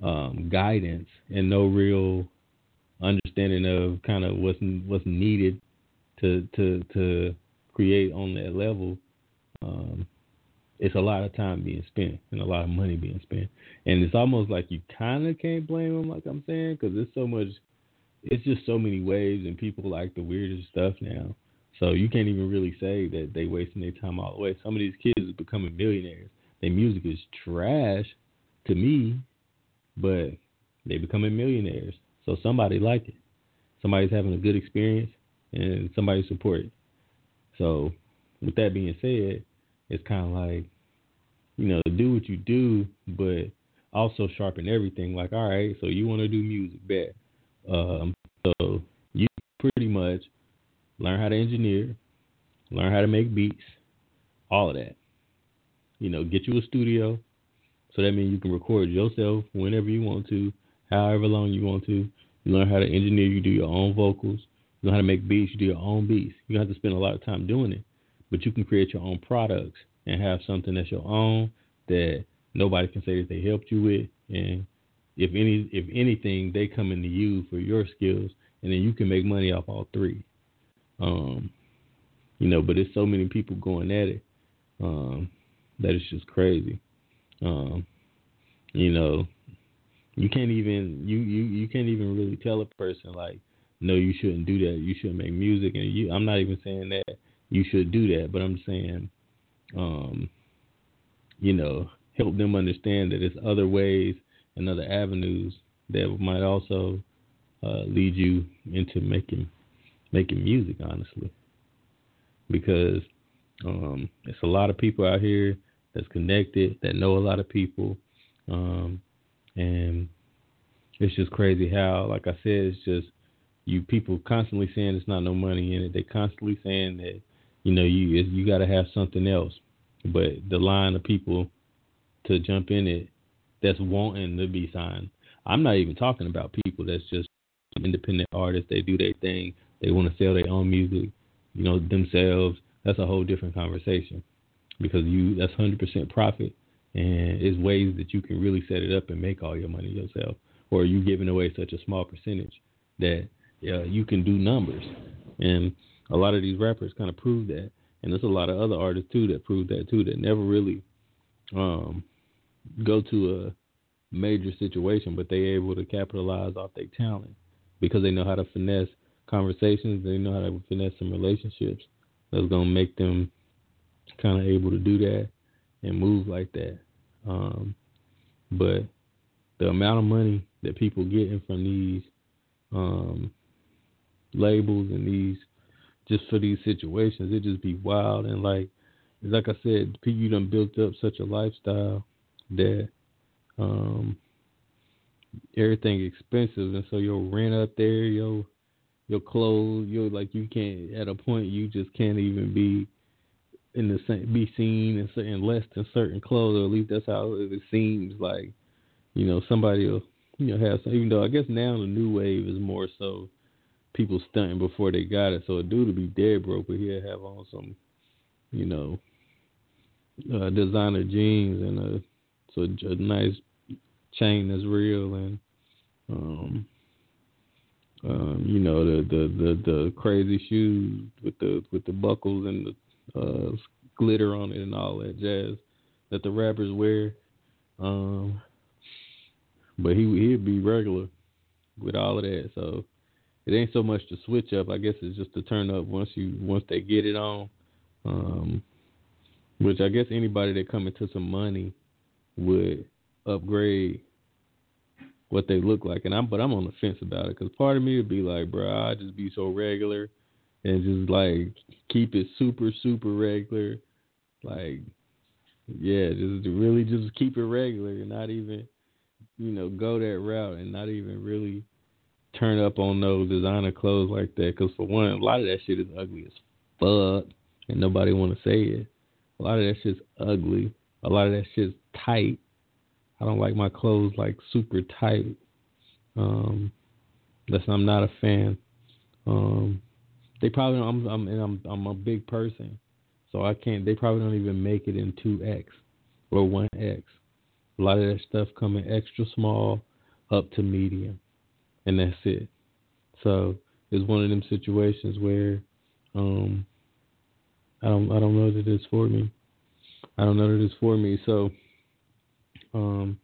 um, 0.03 0.49
guidance 0.51 1.07
and 1.29 1.49
no 1.49 1.65
real 1.67 2.27
understanding 3.03 3.65
of 3.65 4.01
kind 4.03 4.23
of 4.23 4.37
what's 4.37 4.59
what's 4.85 5.05
needed 5.05 5.61
to 6.21 6.47
to 6.55 6.83
to 6.93 7.35
create 7.73 8.13
on 8.13 8.33
that 8.35 8.55
level. 8.55 8.97
Um, 9.61 10.07
it's 10.79 10.95
a 10.95 10.99
lot 10.99 11.23
of 11.23 11.35
time 11.35 11.63
being 11.63 11.83
spent 11.87 12.19
and 12.31 12.41
a 12.41 12.45
lot 12.45 12.63
of 12.63 12.69
money 12.69 12.95
being 12.95 13.19
spent, 13.23 13.49
and 13.85 14.03
it's 14.03 14.15
almost 14.15 14.49
like 14.49 14.69
you 14.69 14.81
kind 14.97 15.27
of 15.27 15.37
can't 15.39 15.67
blame 15.67 16.01
them, 16.01 16.09
like 16.09 16.25
I'm 16.25 16.43
saying, 16.47 16.77
because 16.79 16.97
it's 16.97 17.13
so 17.13 17.27
much. 17.27 17.47
It's 18.23 18.43
just 18.45 18.65
so 18.65 18.79
many 18.79 19.01
waves, 19.01 19.45
and 19.45 19.57
people 19.57 19.89
like 19.89 20.15
the 20.15 20.23
weirdest 20.23 20.69
stuff 20.69 20.93
now. 21.01 21.35
So 21.79 21.91
you 21.91 22.07
can't 22.07 22.27
even 22.27 22.49
really 22.49 22.75
say 22.79 23.07
that 23.09 23.31
they 23.33 23.45
wasting 23.45 23.81
their 23.81 23.91
time 23.91 24.19
all 24.19 24.35
the 24.35 24.41
way. 24.41 24.57
Some 24.63 24.75
of 24.75 24.79
these 24.79 24.93
kids 25.01 25.29
are 25.29 25.33
becoming 25.33 25.75
millionaires. 25.75 26.29
Their 26.61 26.71
music 26.71 27.05
is 27.05 27.19
trash 27.43 28.05
to 28.67 28.75
me, 28.75 29.19
but 29.97 30.29
they 30.85 30.97
becoming 30.97 31.35
millionaires. 31.35 31.95
So 32.25 32.37
somebody 32.41 32.79
like 32.79 33.07
it. 33.07 33.15
Somebody's 33.81 34.11
having 34.11 34.33
a 34.33 34.37
good 34.37 34.55
experience 34.55 35.11
and 35.51 35.89
somebody 35.95 36.25
support 36.27 36.61
it. 36.61 36.71
So 37.57 37.91
with 38.41 38.55
that 38.55 38.73
being 38.73 38.95
said, 39.01 39.43
it's 39.89 40.07
kind 40.07 40.25
of 40.25 40.31
like, 40.31 40.65
you 41.57 41.67
know, 41.67 41.81
do 41.97 42.13
what 42.13 42.27
you 42.27 42.37
do, 42.37 42.87
but 43.07 43.51
also 43.91 44.27
sharpen 44.37 44.67
everything. 44.67 45.15
Like, 45.15 45.33
all 45.33 45.49
right, 45.49 45.75
so 45.81 45.87
you 45.87 46.07
want 46.07 46.19
to 46.19 46.27
do 46.27 46.41
music, 46.41 46.79
bet. 46.87 47.15
Um, 47.71 48.13
so 48.45 48.81
you 49.13 49.27
pretty 49.59 49.87
much 49.87 50.21
learn 50.99 51.19
how 51.19 51.29
to 51.29 51.39
engineer, 51.39 51.95
learn 52.71 52.91
how 52.91 53.01
to 53.01 53.07
make 53.07 53.33
beats, 53.33 53.61
all 54.49 54.69
of 54.69 54.75
that. 54.75 54.95
You 55.99 56.09
know, 56.09 56.23
get 56.23 56.47
you 56.47 56.57
a 56.57 56.61
studio. 56.63 57.19
So 57.95 58.01
that 58.01 58.11
means 58.13 58.31
you 58.31 58.39
can 58.39 58.51
record 58.51 58.89
yourself 58.89 59.45
whenever 59.53 59.89
you 59.89 60.01
want 60.01 60.27
to, 60.29 60.51
however 60.93 61.25
long 61.25 61.49
you 61.49 61.65
want 61.65 61.85
to. 61.85 62.09
You 62.43 62.53
learn 62.53 62.69
how 62.69 62.79
to 62.79 62.85
engineer, 62.85 63.27
you 63.27 63.41
do 63.41 63.49
your 63.49 63.69
own 63.69 63.93
vocals. 63.93 64.39
You 64.81 64.87
know 64.87 64.91
how 64.91 64.97
to 64.97 65.03
make 65.03 65.27
beats, 65.27 65.53
you 65.53 65.59
do 65.59 65.65
your 65.65 65.77
own 65.77 66.07
beats. 66.07 66.35
You 66.47 66.57
don't 66.57 66.67
have 66.67 66.73
to 66.73 66.79
spend 66.79 66.93
a 66.93 66.97
lot 66.97 67.15
of 67.15 67.23
time 67.23 67.47
doing 67.47 67.71
it, 67.71 67.83
but 68.29 68.45
you 68.45 68.51
can 68.51 68.65
create 68.65 68.93
your 68.93 69.01
own 69.01 69.19
products 69.19 69.79
and 70.05 70.21
have 70.21 70.39
something 70.45 70.73
that's 70.73 70.91
your 70.91 71.05
own 71.07 71.51
that 71.87 72.25
nobody 72.53 72.87
can 72.87 73.01
say 73.03 73.21
that 73.21 73.29
they 73.29 73.41
helped 73.41 73.71
you 73.71 73.81
with. 73.81 74.07
And 74.29 74.65
if 75.15 75.31
any, 75.31 75.69
if 75.71 75.85
anything, 75.93 76.51
they 76.53 76.67
come 76.67 76.91
into 76.91 77.07
you 77.07 77.45
for 77.49 77.57
your 77.57 77.85
skills, 77.95 78.31
and 78.61 78.71
then 78.71 78.81
you 78.81 78.93
can 78.93 79.07
make 79.07 79.23
money 79.25 79.51
off 79.51 79.65
all 79.67 79.87
three. 79.93 80.23
Um, 80.99 81.49
you 82.39 82.49
know, 82.49 82.61
but 82.61 82.75
there's 82.75 82.93
so 82.93 83.05
many 83.05 83.27
people 83.27 83.55
going 83.57 83.91
at 83.91 84.07
it 84.07 84.23
um, 84.81 85.29
that 85.79 85.91
it's 85.91 86.09
just 86.09 86.27
crazy. 86.27 86.79
Um, 87.41 87.85
you 88.73 88.91
know, 88.91 89.27
you 90.15 90.29
can't 90.29 90.51
even 90.51 91.07
you, 91.07 91.17
you 91.17 91.43
you 91.43 91.67
can't 91.67 91.87
even 91.87 92.15
really 92.15 92.37
tell 92.37 92.61
a 92.61 92.65
person 92.65 93.13
like, 93.13 93.39
no, 93.81 93.95
you 93.95 94.13
shouldn't 94.19 94.45
do 94.45 94.59
that. 94.59 94.77
You 94.79 94.95
shouldn't 94.95 95.19
make 95.19 95.33
music, 95.33 95.75
and 95.75 95.91
you. 95.91 96.11
I'm 96.11 96.25
not 96.25 96.39
even 96.39 96.57
saying 96.63 96.89
that 96.89 97.17
you 97.49 97.63
should 97.69 97.91
do 97.91 98.19
that, 98.19 98.31
but 98.31 98.41
I'm 98.41 98.61
saying, 98.65 99.09
um, 99.75 100.29
you 101.39 101.53
know, 101.53 101.89
help 102.17 102.37
them 102.37 102.55
understand 102.55 103.11
that 103.11 103.19
there's 103.19 103.45
other 103.45 103.67
ways 103.67 104.15
and 104.55 104.69
other 104.69 104.85
avenues 104.89 105.53
that 105.89 106.15
might 106.19 106.41
also 106.41 106.99
uh, 107.63 107.83
lead 107.87 108.15
you 108.15 108.45
into 108.71 109.01
making 109.01 109.49
making 110.11 110.43
music, 110.43 110.75
honestly, 110.83 111.31
because 112.49 113.01
um, 113.65 114.09
it's 114.25 114.41
a 114.43 114.47
lot 114.47 114.69
of 114.69 114.77
people 114.77 115.05
out 115.05 115.21
here 115.21 115.57
that's 115.93 116.07
connected 116.09 116.77
that 116.81 116.95
know 116.95 117.17
a 117.17 117.19
lot 117.19 117.39
of 117.39 117.49
people, 117.49 117.97
um, 118.51 119.01
and 119.55 120.09
it's 120.99 121.15
just 121.15 121.31
crazy 121.31 121.69
how, 121.69 122.05
like 122.05 122.27
I 122.27 122.33
said, 122.43 122.73
it's 122.73 122.83
just 122.85 123.07
you 123.65 123.81
people 123.81 124.19
constantly 124.27 124.69
saying 124.75 124.95
it's 124.95 125.07
not 125.07 125.21
no 125.21 125.33
money 125.33 125.75
in 125.75 125.83
it. 125.83 125.93
They 125.93 126.03
constantly 126.03 126.59
saying 126.63 126.97
that 126.97 127.21
you 127.63 127.73
know 127.73 127.83
you 127.83 128.07
you 128.07 128.45
got 128.45 128.59
to 128.59 128.67
have 128.67 128.85
something 128.93 129.27
else, 129.27 129.53
but 130.05 130.29
the 130.49 130.57
line 130.57 130.95
of 130.95 131.03
people 131.03 131.49
to 132.25 132.39
jump 132.39 132.71
in 132.71 132.87
it 132.87 133.09
that's 133.61 133.79
wanting 133.79 134.37
to 134.37 134.47
be 134.47 134.69
signed. 134.73 135.09
I'm 135.45 135.63
not 135.63 135.75
even 135.75 135.95
talking 135.95 136.27
about 136.27 136.55
people 136.65 136.85
that's 136.85 137.03
just 137.09 137.27
independent 137.83 138.29
artists. 138.33 138.69
They 138.69 138.81
do 138.81 138.97
their 138.97 139.13
thing. 139.21 139.53
They 139.81 139.91
want 139.91 140.09
to 140.09 140.23
sell 140.23 140.33
their 140.33 140.49
own 140.49 140.69
music, 140.69 141.09
you 141.53 141.63
know, 141.63 141.79
themselves. 141.79 142.57
That's 142.85 142.99
a 142.99 143.05
whole 143.05 143.23
different 143.23 143.53
conversation 143.53 144.23
because 144.79 145.03
you 145.05 145.35
that's 145.35 145.53
100% 145.53 146.09
profit, 146.09 146.53
and 146.95 147.41
it's 147.41 147.57
ways 147.57 147.95
that 147.97 148.13
you 148.13 148.21
can 148.21 148.39
really 148.39 148.63
set 148.67 148.77
it 148.77 148.95
up 148.95 149.09
and 149.09 149.21
make 149.21 149.41
all 149.41 149.57
your 149.57 149.69
money 149.69 149.89
yourself, 149.89 150.35
or 150.69 150.85
you 150.85 151.03
giving 151.03 151.29
away 151.29 151.53
such 151.57 151.73
a 151.73 151.83
small 151.85 152.05
percentage 152.05 152.61
that 152.99 153.27
uh, 153.67 153.83
you 153.83 154.05
can 154.05 154.23
do 154.23 154.33
numbers. 154.33 154.83
And 155.39 155.75
a 156.11 156.17
lot 156.17 156.35
of 156.35 156.41
these 156.41 156.59
rappers 156.59 156.93
kind 156.97 157.09
of 157.09 157.17
prove 157.17 157.47
that, 157.47 157.71
and 158.01 158.11
there's 158.11 158.23
a 158.23 158.27
lot 158.27 158.49
of 158.49 158.59
other 158.59 158.79
artists 158.79 159.11
too 159.11 159.27
that 159.27 159.43
prove 159.43 159.67
that 159.69 159.89
too 159.89 160.03
that 160.03 160.19
never 160.19 160.41
really 160.41 160.83
um, 161.55 162.03
go 162.83 163.01
to 163.01 163.47
a 163.47 164.15
major 164.15 164.51
situation, 164.59 165.15
but 165.15 165.29
they 165.29 165.37
able 165.37 165.75
to 165.75 165.85
capitalize 165.85 166.55
off 166.55 166.71
their 166.75 166.85
talent 166.95 167.31
because 167.79 168.03
they 168.03 168.11
know 168.11 168.23
how 168.23 168.35
to 168.35 168.45
finesse 168.53 168.87
conversations. 169.25 170.03
They 170.03 170.17
know 170.17 170.33
how 170.33 170.41
to 170.41 170.61
finesse 170.69 170.93
some 170.99 171.11
relationships. 171.11 171.83
That's 172.31 172.47
gonna 172.47 172.65
make 172.65 172.95
them 172.95 173.31
kind 174.21 174.39
of 174.39 174.47
able 174.47 174.69
to 174.69 174.77
do 174.77 174.97
that 174.99 175.29
and 175.83 175.99
move 175.99 176.27
like 176.27 176.51
that. 176.53 176.77
Um, 177.27 177.75
but 178.51 178.83
the 179.59 179.67
amount 179.67 179.99
of 179.99 180.05
money 180.05 180.45
that 180.63 180.77
people 180.77 181.03
getting 181.03 181.41
from 181.45 181.63
these 181.63 182.01
um, 182.73 183.31
labels 184.33 184.89
and 184.91 185.07
these 185.07 185.37
just 186.07 186.23
for 186.29 186.39
these 186.39 186.57
situations, 186.65 187.31
it 187.31 187.43
just 187.43 187.61
be 187.61 187.75
wild 187.75 188.25
and 188.25 188.41
like 188.43 188.69
like 189.25 189.47
I 189.47 189.53
said, 189.63 189.97
you 190.03 190.29
done 190.29 190.49
built 190.49 190.77
up 190.79 190.91
such 191.01 191.19
a 191.19 191.23
lifestyle 191.23 192.05
that 192.51 192.89
um, 193.57 194.17
everything 195.55 196.03
expensive, 196.03 196.75
and 196.75 196.83
so 196.91 196.97
your 196.97 197.21
rent 197.21 197.53
up 197.53 197.75
there, 197.77 198.03
your 198.03 198.45
your 199.07 199.19
clothes, 199.19 199.87
your 199.87 200.09
like 200.09 200.33
you 200.33 200.47
can't 200.47 200.93
at 200.93 201.07
a 201.07 201.15
point 201.15 201.45
you 201.45 201.67
just 201.67 201.93
can't 201.93 202.17
even 202.17 202.53
be 202.53 202.87
in 203.75 203.87
the 203.87 203.99
same 204.07 204.31
be 204.31 204.51
seen 204.55 204.99
in 204.99 205.09
certain 205.15 205.41
less 205.41 205.63
than 205.75 205.85
certain 205.93 206.21
clothes, 206.21 206.61
or 206.61 206.65
at 206.65 206.71
least 206.71 206.89
that's 206.89 207.05
how 207.05 207.33
it 207.33 207.61
seems 207.71 208.13
like. 208.19 208.51
You 209.13 209.25
know, 209.25 209.41
somebody 209.47 209.87
will 209.87 210.03
you 210.37 210.55
know 210.55 210.69
have 210.69 210.79
some, 210.83 210.93
even 210.93 211.09
though 211.09 211.23
I 211.23 211.27
guess 211.27 211.45
now 211.47 211.77
the 211.77 211.87
new 211.87 212.11
wave 212.11 212.47
is 212.47 212.59
more 212.59 212.87
so 212.99 213.29
people 213.93 214.21
stunting 214.29 214.59
before 214.59 214.91
they 214.91 215.03
got 215.03 215.33
it. 215.33 215.43
So 215.47 215.57
a 215.57 215.63
dude 215.63 215.87
to 215.87 215.93
be 215.93 216.07
dead 216.07 216.43
broke, 216.43 216.67
but 216.67 216.77
he'll 216.77 217.01
have 217.01 217.21
on 217.21 217.45
some, 217.51 217.75
you 218.51 218.65
know, 218.65 218.99
uh, 220.33 220.49
designer 220.49 221.03
jeans 221.03 221.61
and 221.61 221.79
a 221.79 222.01
so 222.53 222.61
a 222.87 222.95
nice 222.95 223.33
chain 224.13 224.47
that's 224.47 224.63
real 224.63 225.15
and 225.15 225.39
um 226.11 226.65
um 228.03 228.43
you 228.45 228.59
know 228.59 228.85
the 228.85 229.01
the 229.03 229.27
the, 229.43 229.61
the 229.65 229.93
crazy 229.95 230.43
shoes 230.49 231.03
with 231.23 231.37
the 231.39 231.63
with 231.71 231.83
the 231.85 231.91
buckles 231.91 232.45
and 232.45 232.67
the 232.67 232.75
uh 233.15 233.51
glitter 233.95 234.35
on 234.35 234.51
it 234.51 234.57
and 234.57 234.73
all 234.73 234.97
that 234.97 235.19
jazz 235.19 235.57
that 236.09 236.23
the 236.23 236.31
rappers 236.31 236.71
wear. 236.71 237.13
Um 237.79 238.41
but 239.77 239.95
he 239.95 240.03
he'd 240.03 240.45
be 240.45 240.59
regular 240.59 241.07
with 241.79 241.95
all 241.95 242.17
of 242.17 242.23
that. 242.23 242.51
So 242.55 242.85
it 243.45 243.53
ain't 243.53 243.73
so 243.73 243.83
much 243.83 244.07
to 244.09 244.17
switch 244.25 244.53
up. 244.53 244.69
I 244.69 244.77
guess 244.77 244.93
it's 245.01 245.17
just 245.17 245.33
to 245.33 245.41
turn 245.41 245.69
up 245.69 245.85
once 245.85 246.09
you 246.15 246.37
once 246.39 246.63
they 246.69 246.81
get 246.81 247.05
it 247.05 247.15
on. 247.15 247.49
Um 248.05 248.63
which 249.59 249.79
i 249.79 249.87
guess 249.87 250.07
anybody 250.11 250.51
that 250.51 250.67
come 250.67 250.87
into 250.87 251.07
some 251.13 251.29
money 251.29 251.71
would 252.35 252.83
upgrade 253.25 254.01
what 255.33 255.47
they 255.47 255.59
look 255.59 255.83
like. 255.83 256.05
And 256.05 256.13
I'm, 256.13 256.27
but 256.27 256.39
I'm 256.39 256.53
on 256.53 256.65
the 256.65 256.73
fence 256.79 256.97
about 257.01 257.25
it 257.25 257.37
because 257.37 257.53
part 257.57 257.75
of 257.75 257.83
me 257.83 257.97
would 257.97 258.07
be 258.07 258.21
like, 258.21 258.51
bro, 258.51 258.87
I 258.87 258.95
just 258.95 259.15
be 259.15 259.31
so 259.33 259.49
regular 259.49 260.09
and 260.63 260.83
just 260.83 261.09
like 261.09 261.53
keep 261.89 262.15
it 262.15 262.27
super, 262.37 262.71
super 262.81 263.13
regular. 263.13 263.77
Like, 264.43 264.81
yeah, 265.67 266.09
just 266.09 266.47
really 266.47 266.83
just 266.83 267.13
keep 267.15 267.37
it 267.37 267.45
regular 267.45 267.91
and 267.91 268.09
not 268.09 268.29
even, 268.29 268.67
you 269.37 269.51
know, 269.51 269.69
go 269.69 269.99
that 269.99 270.19
route 270.19 270.57
and 270.57 270.71
not 270.71 270.89
even 270.89 271.23
really 271.23 271.63
turn 272.37 272.59
up 272.59 272.79
on 272.79 272.99
those 272.99 273.29
designer 273.29 273.71
clothes 273.71 274.09
like 274.09 274.35
that. 274.35 274.55
Because 274.57 274.75
for 274.75 274.87
one, 274.87 275.07
a 275.07 275.15
lot 275.17 275.39
of 275.39 275.45
that 275.45 275.59
shit 275.65 275.79
is 275.79 275.87
ugly 275.97 276.25
as 276.25 276.33
fuck, 276.79 277.25
and 277.69 277.79
nobody 277.79 278.11
want 278.11 278.33
to 278.35 278.43
say 278.43 278.61
it. 278.61 278.87
A 279.39 279.43
lot 279.43 279.59
of 279.59 279.65
that 279.65 279.81
shit's 279.81 279.99
ugly. 280.19 280.73
A 281.03 281.09
lot 281.09 281.27
of 281.27 281.33
that 281.33 281.45
shit's 281.55 281.73
tight. 282.05 282.39
I 283.19 283.25
don't 283.25 283.39
like 283.39 283.55
my 283.55 283.69
clothes 283.69 284.13
like 284.17 284.37
super 284.51 284.81
tight. 284.99 285.25
Um, 286.15 286.71
listen, 287.47 287.73
I'm 287.73 287.85
not 287.85 288.03
a 288.03 288.09
fan. 288.19 288.57
Um, 289.25 289.81
they 290.43 290.49
probably 290.49 290.81
I'm 290.81 291.07
I'm 291.07 291.27
and 291.29 291.41
I'm 291.41 291.61
I'm 291.63 291.87
a 291.87 291.93
big 291.93 292.27
person, 292.27 292.77
so 293.31 293.45
I 293.45 293.53
can't. 293.53 293.85
They 293.85 293.95
probably 293.95 294.25
don't 294.25 294.35
even 294.35 294.61
make 294.61 294.89
it 294.89 294.97
in 294.97 295.13
two 295.23 295.41
X 295.41 295.69
or 296.31 296.43
one 296.43 296.67
X. 296.77 297.01
A 297.79 297.81
lot 297.81 297.97
of 297.97 298.09
that 298.09 298.19
stuff 298.27 298.49
coming 298.59 298.85
extra 298.91 299.23
small 299.35 299.81
up 300.31 300.51
to 300.51 300.61
medium, 300.61 301.17
and 301.85 301.97
that's 301.97 302.17
it. 302.25 302.49
So 303.23 303.55
it's 303.89 304.05
one 304.05 304.21
of 304.21 304.29
them 304.29 304.43
situations 304.49 305.17
where 305.17 305.61
um, 306.13 306.65
I 307.81 307.87
don't 307.87 308.11
I 308.11 308.19
don't 308.19 308.37
know 308.37 308.51
that 308.51 308.67
it's 308.67 308.85
for 308.91 309.07
me. 309.07 309.31
I 310.17 310.25
don't 310.25 310.35
know 310.35 310.49
that 310.49 310.61
it's 310.61 310.75
for 310.81 310.97
me. 310.97 311.21
So 311.25 311.51
um, 312.73 313.17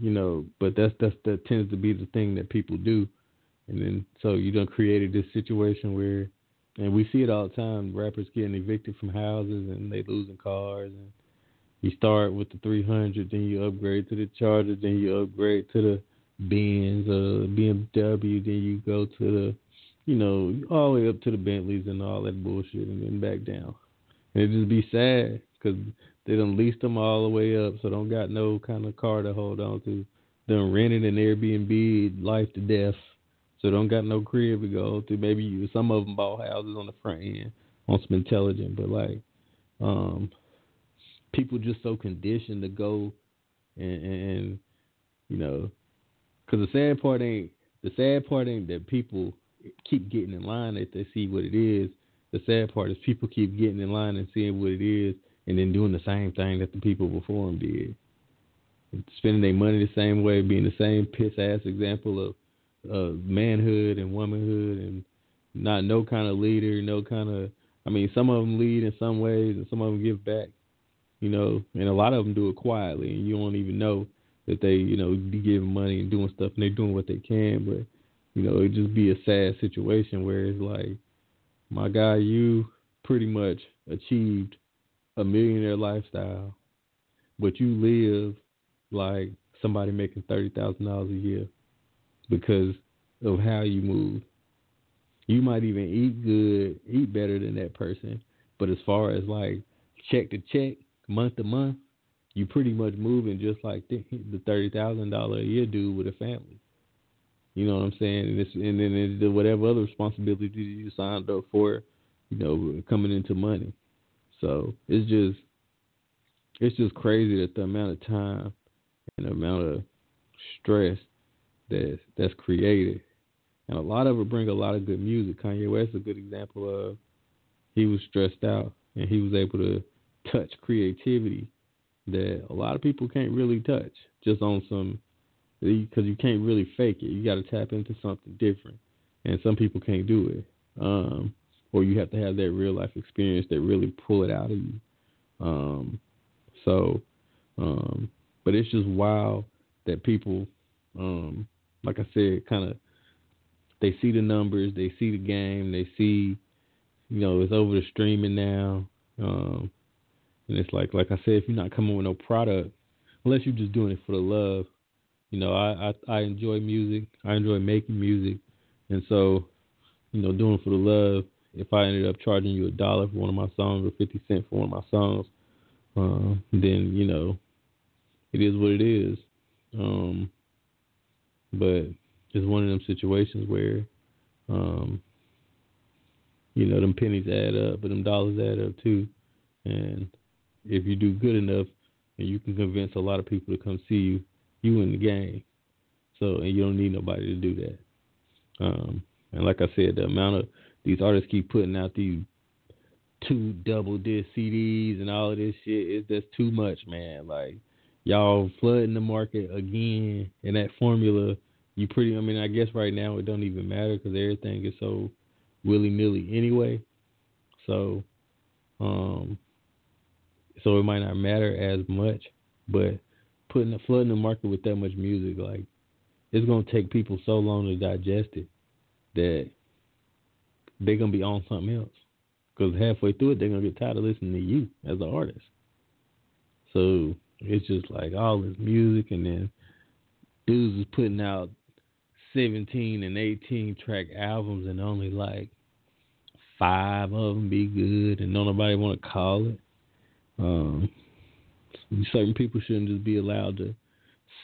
you 0.00 0.10
know, 0.10 0.46
but 0.58 0.74
that's 0.74 0.94
that's 1.00 1.16
that 1.26 1.44
tends 1.44 1.70
to 1.70 1.76
be 1.76 1.92
the 1.92 2.06
thing 2.14 2.34
that 2.36 2.48
people 2.48 2.78
do, 2.78 3.06
and 3.68 3.80
then 3.80 4.06
so 4.20 4.34
you 4.34 4.52
done 4.52 4.66
created 4.66 5.12
this 5.12 5.26
situation 5.32 5.94
where, 5.94 6.28
and 6.78 6.92
we 6.92 7.08
see 7.12 7.22
it 7.22 7.30
all 7.30 7.48
the 7.48 7.54
time, 7.54 7.94
rappers 7.94 8.26
getting 8.34 8.54
evicted 8.54 8.96
from 8.98 9.10
houses 9.10 9.70
and 9.70 9.90
they 9.90 10.04
losing 10.06 10.36
cars, 10.36 10.90
and 10.90 11.12
you 11.82 11.90
start 11.96 12.32
with 12.32 12.48
the 12.50 12.58
300, 12.58 13.30
then 13.30 13.42
you 13.42 13.64
upgrade 13.64 14.08
to 14.08 14.16
the 14.16 14.28
Charger, 14.38 14.76
then 14.76 14.98
you 14.98 15.18
upgrade 15.18 15.66
to 15.72 15.82
the 15.82 16.02
Benz, 16.38 17.08
uh, 17.08 17.46
BMW, 17.48 18.44
then 18.44 18.62
you 18.62 18.78
go 18.86 19.04
to 19.06 19.18
the, 19.18 19.54
you 20.06 20.16
know, 20.16 20.54
all 20.70 20.94
the 20.94 21.00
way 21.00 21.08
up 21.08 21.20
to 21.22 21.30
the 21.30 21.36
Bentleys 21.36 21.86
and 21.86 22.02
all 22.02 22.22
that 22.22 22.42
bullshit, 22.42 22.88
and 22.88 23.02
then 23.02 23.20
back 23.20 23.44
down, 23.44 23.74
and 24.34 24.44
it 24.44 24.48
just 24.48 24.68
be 24.68 24.88
sad 24.90 25.42
because 25.58 25.78
they 26.26 26.36
done 26.36 26.56
leased 26.56 26.80
them 26.80 26.96
all 26.96 27.24
the 27.24 27.28
way 27.28 27.56
up, 27.56 27.74
so 27.82 27.90
don't 27.90 28.08
got 28.08 28.30
no 28.30 28.58
kind 28.58 28.86
of 28.86 28.96
car 28.96 29.22
to 29.22 29.32
hold 29.32 29.60
on 29.60 29.80
to. 29.82 30.04
Done 30.48 30.72
rented 30.72 31.04
an 31.04 31.16
Airbnb 31.16 32.22
life 32.22 32.52
to 32.54 32.60
death, 32.60 32.98
so 33.62 33.70
don't 33.70 33.88
got 33.88 34.04
no 34.04 34.20
crib 34.20 34.60
to 34.62 34.68
go 34.68 35.00
to. 35.02 35.16
Maybe 35.16 35.44
you, 35.44 35.68
some 35.72 35.90
of 35.90 36.04
them 36.04 36.16
bought 36.16 36.46
houses 36.46 36.76
on 36.76 36.86
the 36.86 36.94
front 37.00 37.22
end 37.22 37.52
on 37.88 38.00
some 38.06 38.16
intelligent, 38.16 38.76
but 38.76 38.88
like, 38.88 39.20
um, 39.80 40.30
people 41.32 41.58
just 41.58 41.82
so 41.82 41.96
conditioned 41.96 42.62
to 42.62 42.68
go 42.68 43.12
and, 43.76 44.04
and 44.04 44.58
you 45.28 45.36
know, 45.36 45.70
because 46.44 46.66
the 46.66 46.72
sad 46.72 47.00
part 47.00 47.22
ain't 47.22 47.50
the 47.82 47.92
sad 47.96 48.26
part 48.28 48.48
ain't 48.48 48.68
that 48.68 48.86
people 48.86 49.32
keep 49.88 50.08
getting 50.10 50.32
in 50.32 50.42
line 50.42 50.74
that 50.74 50.92
they 50.92 51.06
see 51.14 51.28
what 51.28 51.44
it 51.44 51.54
is. 51.54 51.90
The 52.32 52.42
sad 52.46 52.72
part 52.72 52.90
is 52.90 52.96
people 53.04 53.28
keep 53.28 53.56
getting 53.58 53.80
in 53.80 53.92
line 53.92 54.16
and 54.16 54.28
seeing 54.34 54.60
what 54.60 54.70
it 54.70 54.84
is 54.84 55.14
and 55.46 55.58
then 55.58 55.72
doing 55.72 55.92
the 55.92 56.00
same 56.04 56.32
thing 56.32 56.58
that 56.60 56.72
the 56.72 56.80
people 56.80 57.08
before 57.08 57.46
them 57.46 57.58
did. 57.58 57.94
Spending 59.18 59.40
their 59.40 59.52
money 59.52 59.84
the 59.84 59.92
same 59.94 60.22
way, 60.22 60.42
being 60.42 60.64
the 60.64 60.74
same 60.78 61.06
piss 61.06 61.32
ass 61.38 61.60
example 61.64 62.24
of 62.24 62.34
uh, 62.90 63.12
manhood 63.24 63.98
and 63.98 64.12
womanhood, 64.12 64.78
and 64.78 65.04
not 65.54 65.84
no 65.84 66.04
kind 66.04 66.28
of 66.28 66.38
leader, 66.38 66.82
no 66.82 67.02
kind 67.02 67.28
of. 67.28 67.50
I 67.86 67.90
mean, 67.90 68.10
some 68.14 68.30
of 68.30 68.40
them 68.40 68.58
lead 68.58 68.84
in 68.84 68.92
some 68.98 69.20
ways, 69.20 69.56
and 69.56 69.66
some 69.68 69.80
of 69.80 69.92
them 69.92 70.02
give 70.02 70.24
back. 70.24 70.48
You 71.20 71.28
know, 71.28 71.62
and 71.74 71.88
a 71.88 71.92
lot 71.92 72.12
of 72.12 72.24
them 72.24 72.34
do 72.34 72.48
it 72.48 72.56
quietly, 72.56 73.14
and 73.14 73.26
you 73.26 73.36
don't 73.36 73.54
even 73.54 73.78
know 73.78 74.06
that 74.46 74.60
they, 74.60 74.74
you 74.74 74.96
know, 74.96 75.14
be 75.14 75.38
giving 75.38 75.72
money 75.72 76.00
and 76.00 76.10
doing 76.10 76.32
stuff, 76.34 76.52
and 76.54 76.62
they're 76.62 76.70
doing 76.70 76.94
what 76.94 77.06
they 77.06 77.18
can. 77.18 77.64
But 77.64 77.86
you 78.34 78.42
know, 78.42 78.60
it 78.62 78.72
just 78.72 78.92
be 78.94 79.10
a 79.12 79.22
sad 79.24 79.60
situation 79.60 80.24
where 80.24 80.46
it's 80.46 80.60
like, 80.60 80.96
my 81.70 81.88
guy, 81.88 82.16
you 82.16 82.66
pretty 83.04 83.26
much 83.26 83.58
achieved 83.90 84.56
a 85.16 85.24
millionaire 85.24 85.76
lifestyle, 85.76 86.54
but 87.38 87.60
you 87.60 87.68
live 87.68 88.34
like 88.90 89.30
somebody 89.60 89.92
making 89.92 90.24
thirty 90.28 90.48
thousand 90.48 90.86
dollars 90.86 91.10
a 91.10 91.14
year 91.14 91.46
because 92.30 92.74
of 93.24 93.38
how 93.38 93.62
you 93.62 93.82
move. 93.82 94.22
You 95.26 95.42
might 95.42 95.64
even 95.64 95.84
eat 95.84 96.24
good, 96.24 96.80
eat 96.90 97.12
better 97.12 97.38
than 97.38 97.54
that 97.56 97.74
person, 97.74 98.20
but 98.58 98.68
as 98.68 98.78
far 98.84 99.10
as 99.10 99.24
like 99.24 99.62
check 100.10 100.30
to 100.30 100.38
check, 100.52 100.78
month 101.08 101.36
to 101.36 101.44
month, 101.44 101.76
you 102.34 102.46
pretty 102.46 102.72
much 102.72 102.94
moving 102.94 103.38
just 103.38 103.62
like 103.62 103.86
the, 103.88 104.02
the 104.10 104.40
thirty 104.46 104.70
thousand 104.70 105.10
dollar 105.10 105.38
a 105.38 105.42
year 105.42 105.66
dude 105.66 105.96
with 105.96 106.06
a 106.06 106.12
family. 106.12 106.58
You 107.54 107.66
know 107.66 107.76
what 107.76 107.84
I'm 107.84 107.94
saying? 107.98 108.28
And, 108.30 108.40
it's, 108.40 108.54
and 108.54 108.80
then 108.80 108.94
it's 108.94 109.20
the 109.20 109.30
whatever 109.30 109.68
other 109.68 109.82
responsibilities 109.82 110.52
you 110.54 110.90
signed 110.96 111.28
up 111.28 111.44
for, 111.52 111.82
you 112.30 112.38
know, 112.38 112.82
coming 112.88 113.12
into 113.12 113.34
money. 113.34 113.72
So 114.40 114.74
it's 114.88 115.08
just 115.08 115.38
it's 116.60 116.76
just 116.76 116.94
crazy 116.94 117.40
that 117.40 117.54
the 117.54 117.62
amount 117.62 117.92
of 117.92 118.06
time 118.06 118.52
and 119.16 119.26
the 119.26 119.30
amount 119.30 119.64
of 119.64 119.82
stress 120.60 120.98
that 121.70 121.98
that's 122.16 122.34
created. 122.34 123.00
And 123.68 123.78
a 123.78 123.82
lot 123.82 124.06
of 124.06 124.18
it 124.20 124.28
bring 124.28 124.48
a 124.48 124.54
lot 124.54 124.74
of 124.74 124.86
good 124.86 125.00
music. 125.00 125.42
Kanye 125.42 125.70
West 125.70 125.90
is 125.90 125.96
a 125.96 125.98
good 125.98 126.18
example 126.18 126.68
of 126.68 126.96
he 127.74 127.86
was 127.86 128.00
stressed 128.08 128.44
out 128.44 128.72
and 128.96 129.08
he 129.08 129.20
was 129.20 129.34
able 129.34 129.58
to 129.58 129.82
touch 130.32 130.50
creativity 130.60 131.48
that 132.08 132.44
a 132.50 132.52
lot 132.52 132.74
of 132.74 132.82
people 132.82 133.08
can't 133.08 133.32
really 133.32 133.60
touch 133.60 133.92
just 134.24 134.42
on 134.42 134.62
some 134.68 134.98
because 135.60 136.04
you 136.04 136.16
can't 136.16 136.42
really 136.42 136.68
fake 136.76 136.98
it. 137.02 137.06
You 137.06 137.24
got 137.24 137.36
to 137.36 137.42
tap 137.42 137.72
into 137.72 137.94
something 138.02 138.32
different, 138.38 138.76
and 139.24 139.38
some 139.44 139.54
people 139.54 139.80
can't 139.80 140.06
do 140.06 140.28
it. 140.28 140.44
Um, 140.80 141.32
or 141.72 141.84
you 141.84 141.98
have 141.98 142.10
to 142.10 142.20
have 142.20 142.36
that 142.36 142.50
real 142.50 142.74
life 142.74 142.90
experience 142.96 143.46
that 143.50 143.60
really 143.60 143.94
pull 144.06 144.24
it 144.24 144.30
out 144.30 144.50
of 144.50 144.58
you. 144.58 144.80
Um, 145.40 146.00
so, 146.64 147.00
um, 147.58 148.10
but 148.44 148.54
it's 148.54 148.70
just 148.70 148.86
wild 148.86 149.44
that 149.86 150.02
people, 150.02 150.46
um, 150.98 151.46
like 151.84 151.98
I 151.98 152.06
said, 152.14 152.46
kind 152.46 152.70
of 152.70 152.76
they 153.80 153.96
see 154.00 154.12
the 154.12 154.22
numbers, 154.22 154.72
they 154.74 154.92
see 154.98 155.10
the 155.10 155.18
game, 155.18 155.72
they 155.72 155.88
see, 155.98 156.36
you 157.10 157.20
know, 157.20 157.40
it's 157.40 157.52
over 157.52 157.74
the 157.74 157.82
streaming 157.90 158.34
now. 158.36 158.86
Um, 159.20 159.70
and 160.48 160.58
it's 160.58 160.72
like, 160.72 160.94
like 160.94 161.10
I 161.10 161.16
said, 161.24 161.34
if 161.34 161.44
you're 161.48 161.56
not 161.56 161.74
coming 161.74 161.96
with 161.96 162.04
no 162.04 162.14
product, 162.14 162.70
unless 163.24 163.40
you're 163.44 163.54
just 163.54 163.72
doing 163.72 163.92
it 163.92 163.98
for 164.06 164.12
the 164.12 164.18
love, 164.18 164.66
you 165.30 165.40
know, 165.40 165.52
I, 165.52 165.92
I, 166.08 166.16
I 166.16 166.20
enjoy 166.20 166.60
music. 166.60 167.08
I 167.24 167.34
enjoy 167.34 167.58
making 167.58 167.98
music. 167.98 168.38
And 168.88 169.02
so, 169.08 169.46
you 170.12 170.22
know, 170.22 170.32
doing 170.32 170.54
it 170.54 170.64
for 170.64 170.70
the 170.70 170.76
love, 170.76 171.24
if 171.54 171.72
I 171.72 171.84
ended 171.84 172.06
up 172.06 172.16
charging 172.24 172.50
you 172.50 172.68
a 172.68 172.70
dollar 172.70 173.08
for 173.08 173.14
one 173.14 173.28
of 173.28 173.34
my 173.34 173.48
songs 173.56 173.86
or 173.86 173.90
50 173.98 174.20
cents 174.28 174.44
for 174.48 174.60
one 174.60 174.72
of 174.72 174.84
my 174.84 174.90
songs, 174.90 175.26
uh, 175.96 176.34
then, 176.52 176.92
you 176.94 177.06
know, 177.06 177.38
it 178.32 178.40
is 178.40 178.54
what 178.56 178.70
it 178.70 178.80
is. 178.80 179.18
Um, 179.78 180.30
but 181.52 181.86
it's 182.34 182.46
one 182.46 182.64
of 182.64 182.68
them 182.68 182.80
situations 182.86 183.48
where, 183.48 183.84
um, 184.48 185.02
you 186.54 186.66
know, 186.66 186.80
them 186.80 186.94
pennies 186.94 187.26
add 187.26 187.54
up, 187.54 187.80
but 187.80 187.88
them 187.88 188.02
dollars 188.02 188.38
add 188.38 188.64
up 188.64 188.82
too. 188.82 189.06
And 189.64 190.08
if 190.64 190.86
you 190.86 190.96
do 190.96 191.12
good 191.12 191.36
enough 191.36 191.66
and 192.18 192.28
you 192.28 192.38
can 192.38 192.56
convince 192.56 192.94
a 192.94 193.00
lot 193.00 193.18
of 193.18 193.26
people 193.26 193.56
to 193.56 193.62
come 193.62 193.80
see 193.88 193.94
you, 193.96 194.20
you 194.62 194.80
in 194.80 194.92
the 194.92 194.98
game. 194.98 195.42
So 196.18 196.36
and 196.36 196.54
you 196.54 196.62
don't 196.62 196.76
need 196.76 196.92
nobody 196.92 197.34
to 197.34 197.40
do 197.40 197.54
that. 197.56 198.64
Um, 198.64 199.02
and 199.32 199.44
like 199.44 199.60
I 199.60 199.66
said, 199.74 199.96
the 199.96 200.04
amount 200.04 200.36
of 200.36 200.48
these 200.84 201.00
artists 201.00 201.30
keep 201.30 201.50
putting 201.50 201.76
out 201.76 201.94
these 201.94 202.22
two 203.28 203.52
double 203.64 203.98
disc 203.98 204.28
CDs 204.36 205.00
and 205.00 205.10
all 205.10 205.32
of 205.32 205.38
this 205.38 205.54
shit 205.64 205.86
is 205.86 206.04
just 206.08 206.26
too 206.36 206.50
much, 206.50 206.78
man. 206.86 207.26
Like 207.26 207.56
y'all 208.04 208.50
flooding 208.60 208.94
the 208.94 209.00
market 209.00 209.54
again, 209.54 210.30
and 210.42 210.56
that 210.56 210.70
formula, 210.78 211.36
you 211.74 211.88
pretty. 211.88 212.16
I 212.16 212.20
mean, 212.20 212.38
I 212.38 212.48
guess 212.48 212.68
right 212.74 212.92
now 212.92 213.18
it 213.18 213.24
don't 213.24 213.42
even 213.42 213.68
matter 213.68 213.96
because 213.96 214.16
everything 214.16 214.64
is 214.64 214.74
so 214.80 215.10
willy 215.64 215.90
nilly 215.90 216.28
anyway. 216.32 216.80
So, 217.66 218.02
um, 218.80 219.38
so 220.64 220.78
it 220.78 220.82
might 220.82 221.00
not 221.00 221.14
matter 221.14 221.56
as 221.56 221.80
much, 221.88 222.22
but 222.68 222.98
putting 223.48 223.70
the 223.70 223.78
flooding 223.86 224.08
the 224.08 224.16
market 224.16 224.48
with 224.48 224.62
that 224.64 224.76
much 224.76 224.92
music, 224.96 225.38
like 225.38 225.64
it's 226.32 226.46
gonna 226.46 226.64
take 226.64 226.90
people 226.90 227.18
so 227.24 227.38
long 227.38 227.66
to 227.66 227.76
digest 227.76 228.30
it 228.32 228.46
that 229.14 229.48
they're 230.80 230.96
gonna 230.96 231.12
be 231.12 231.22
on 231.22 231.44
something 231.48 231.76
else. 231.76 231.88
Because 232.54 232.74
halfway 232.78 233.12
through 233.12 233.32
it, 233.32 233.38
they're 233.38 233.48
gonna 233.48 233.62
get 233.62 233.78
tired 233.78 233.96
of 233.96 234.04
listening 234.04 234.32
to 234.32 234.40
you 234.40 234.68
as 234.84 235.00
an 235.00 235.14
artist. 235.14 235.46
So 236.72 237.14
it's 237.42 237.66
just 237.66 237.90
like 237.90 238.12
all 238.14 238.40
this 238.40 238.56
music, 238.58 239.10
and 239.10 239.26
then 239.26 239.50
dudes 240.46 240.80
is 240.80 240.86
putting 240.92 241.20
out 241.20 241.50
17 242.34 243.02
and 243.02 243.18
18 243.18 243.76
track 243.84 244.06
albums, 244.16 244.66
and 244.66 244.80
only 244.80 245.10
like 245.10 245.50
five 246.58 247.12
of 247.12 247.34
them 247.34 247.48
be 247.48 247.66
good, 247.66 248.20
and 248.20 248.32
don't 248.32 248.46
nobody 248.46 248.74
want 248.74 249.00
to 249.00 249.08
call 249.08 249.46
it. 249.48 249.58
Um, 250.38 250.88
certain 252.12 252.34
people 252.34 252.60
shouldn't 252.60 252.88
just 252.88 253.04
be 253.04 253.18
allowed 253.18 253.56
to 253.58 253.74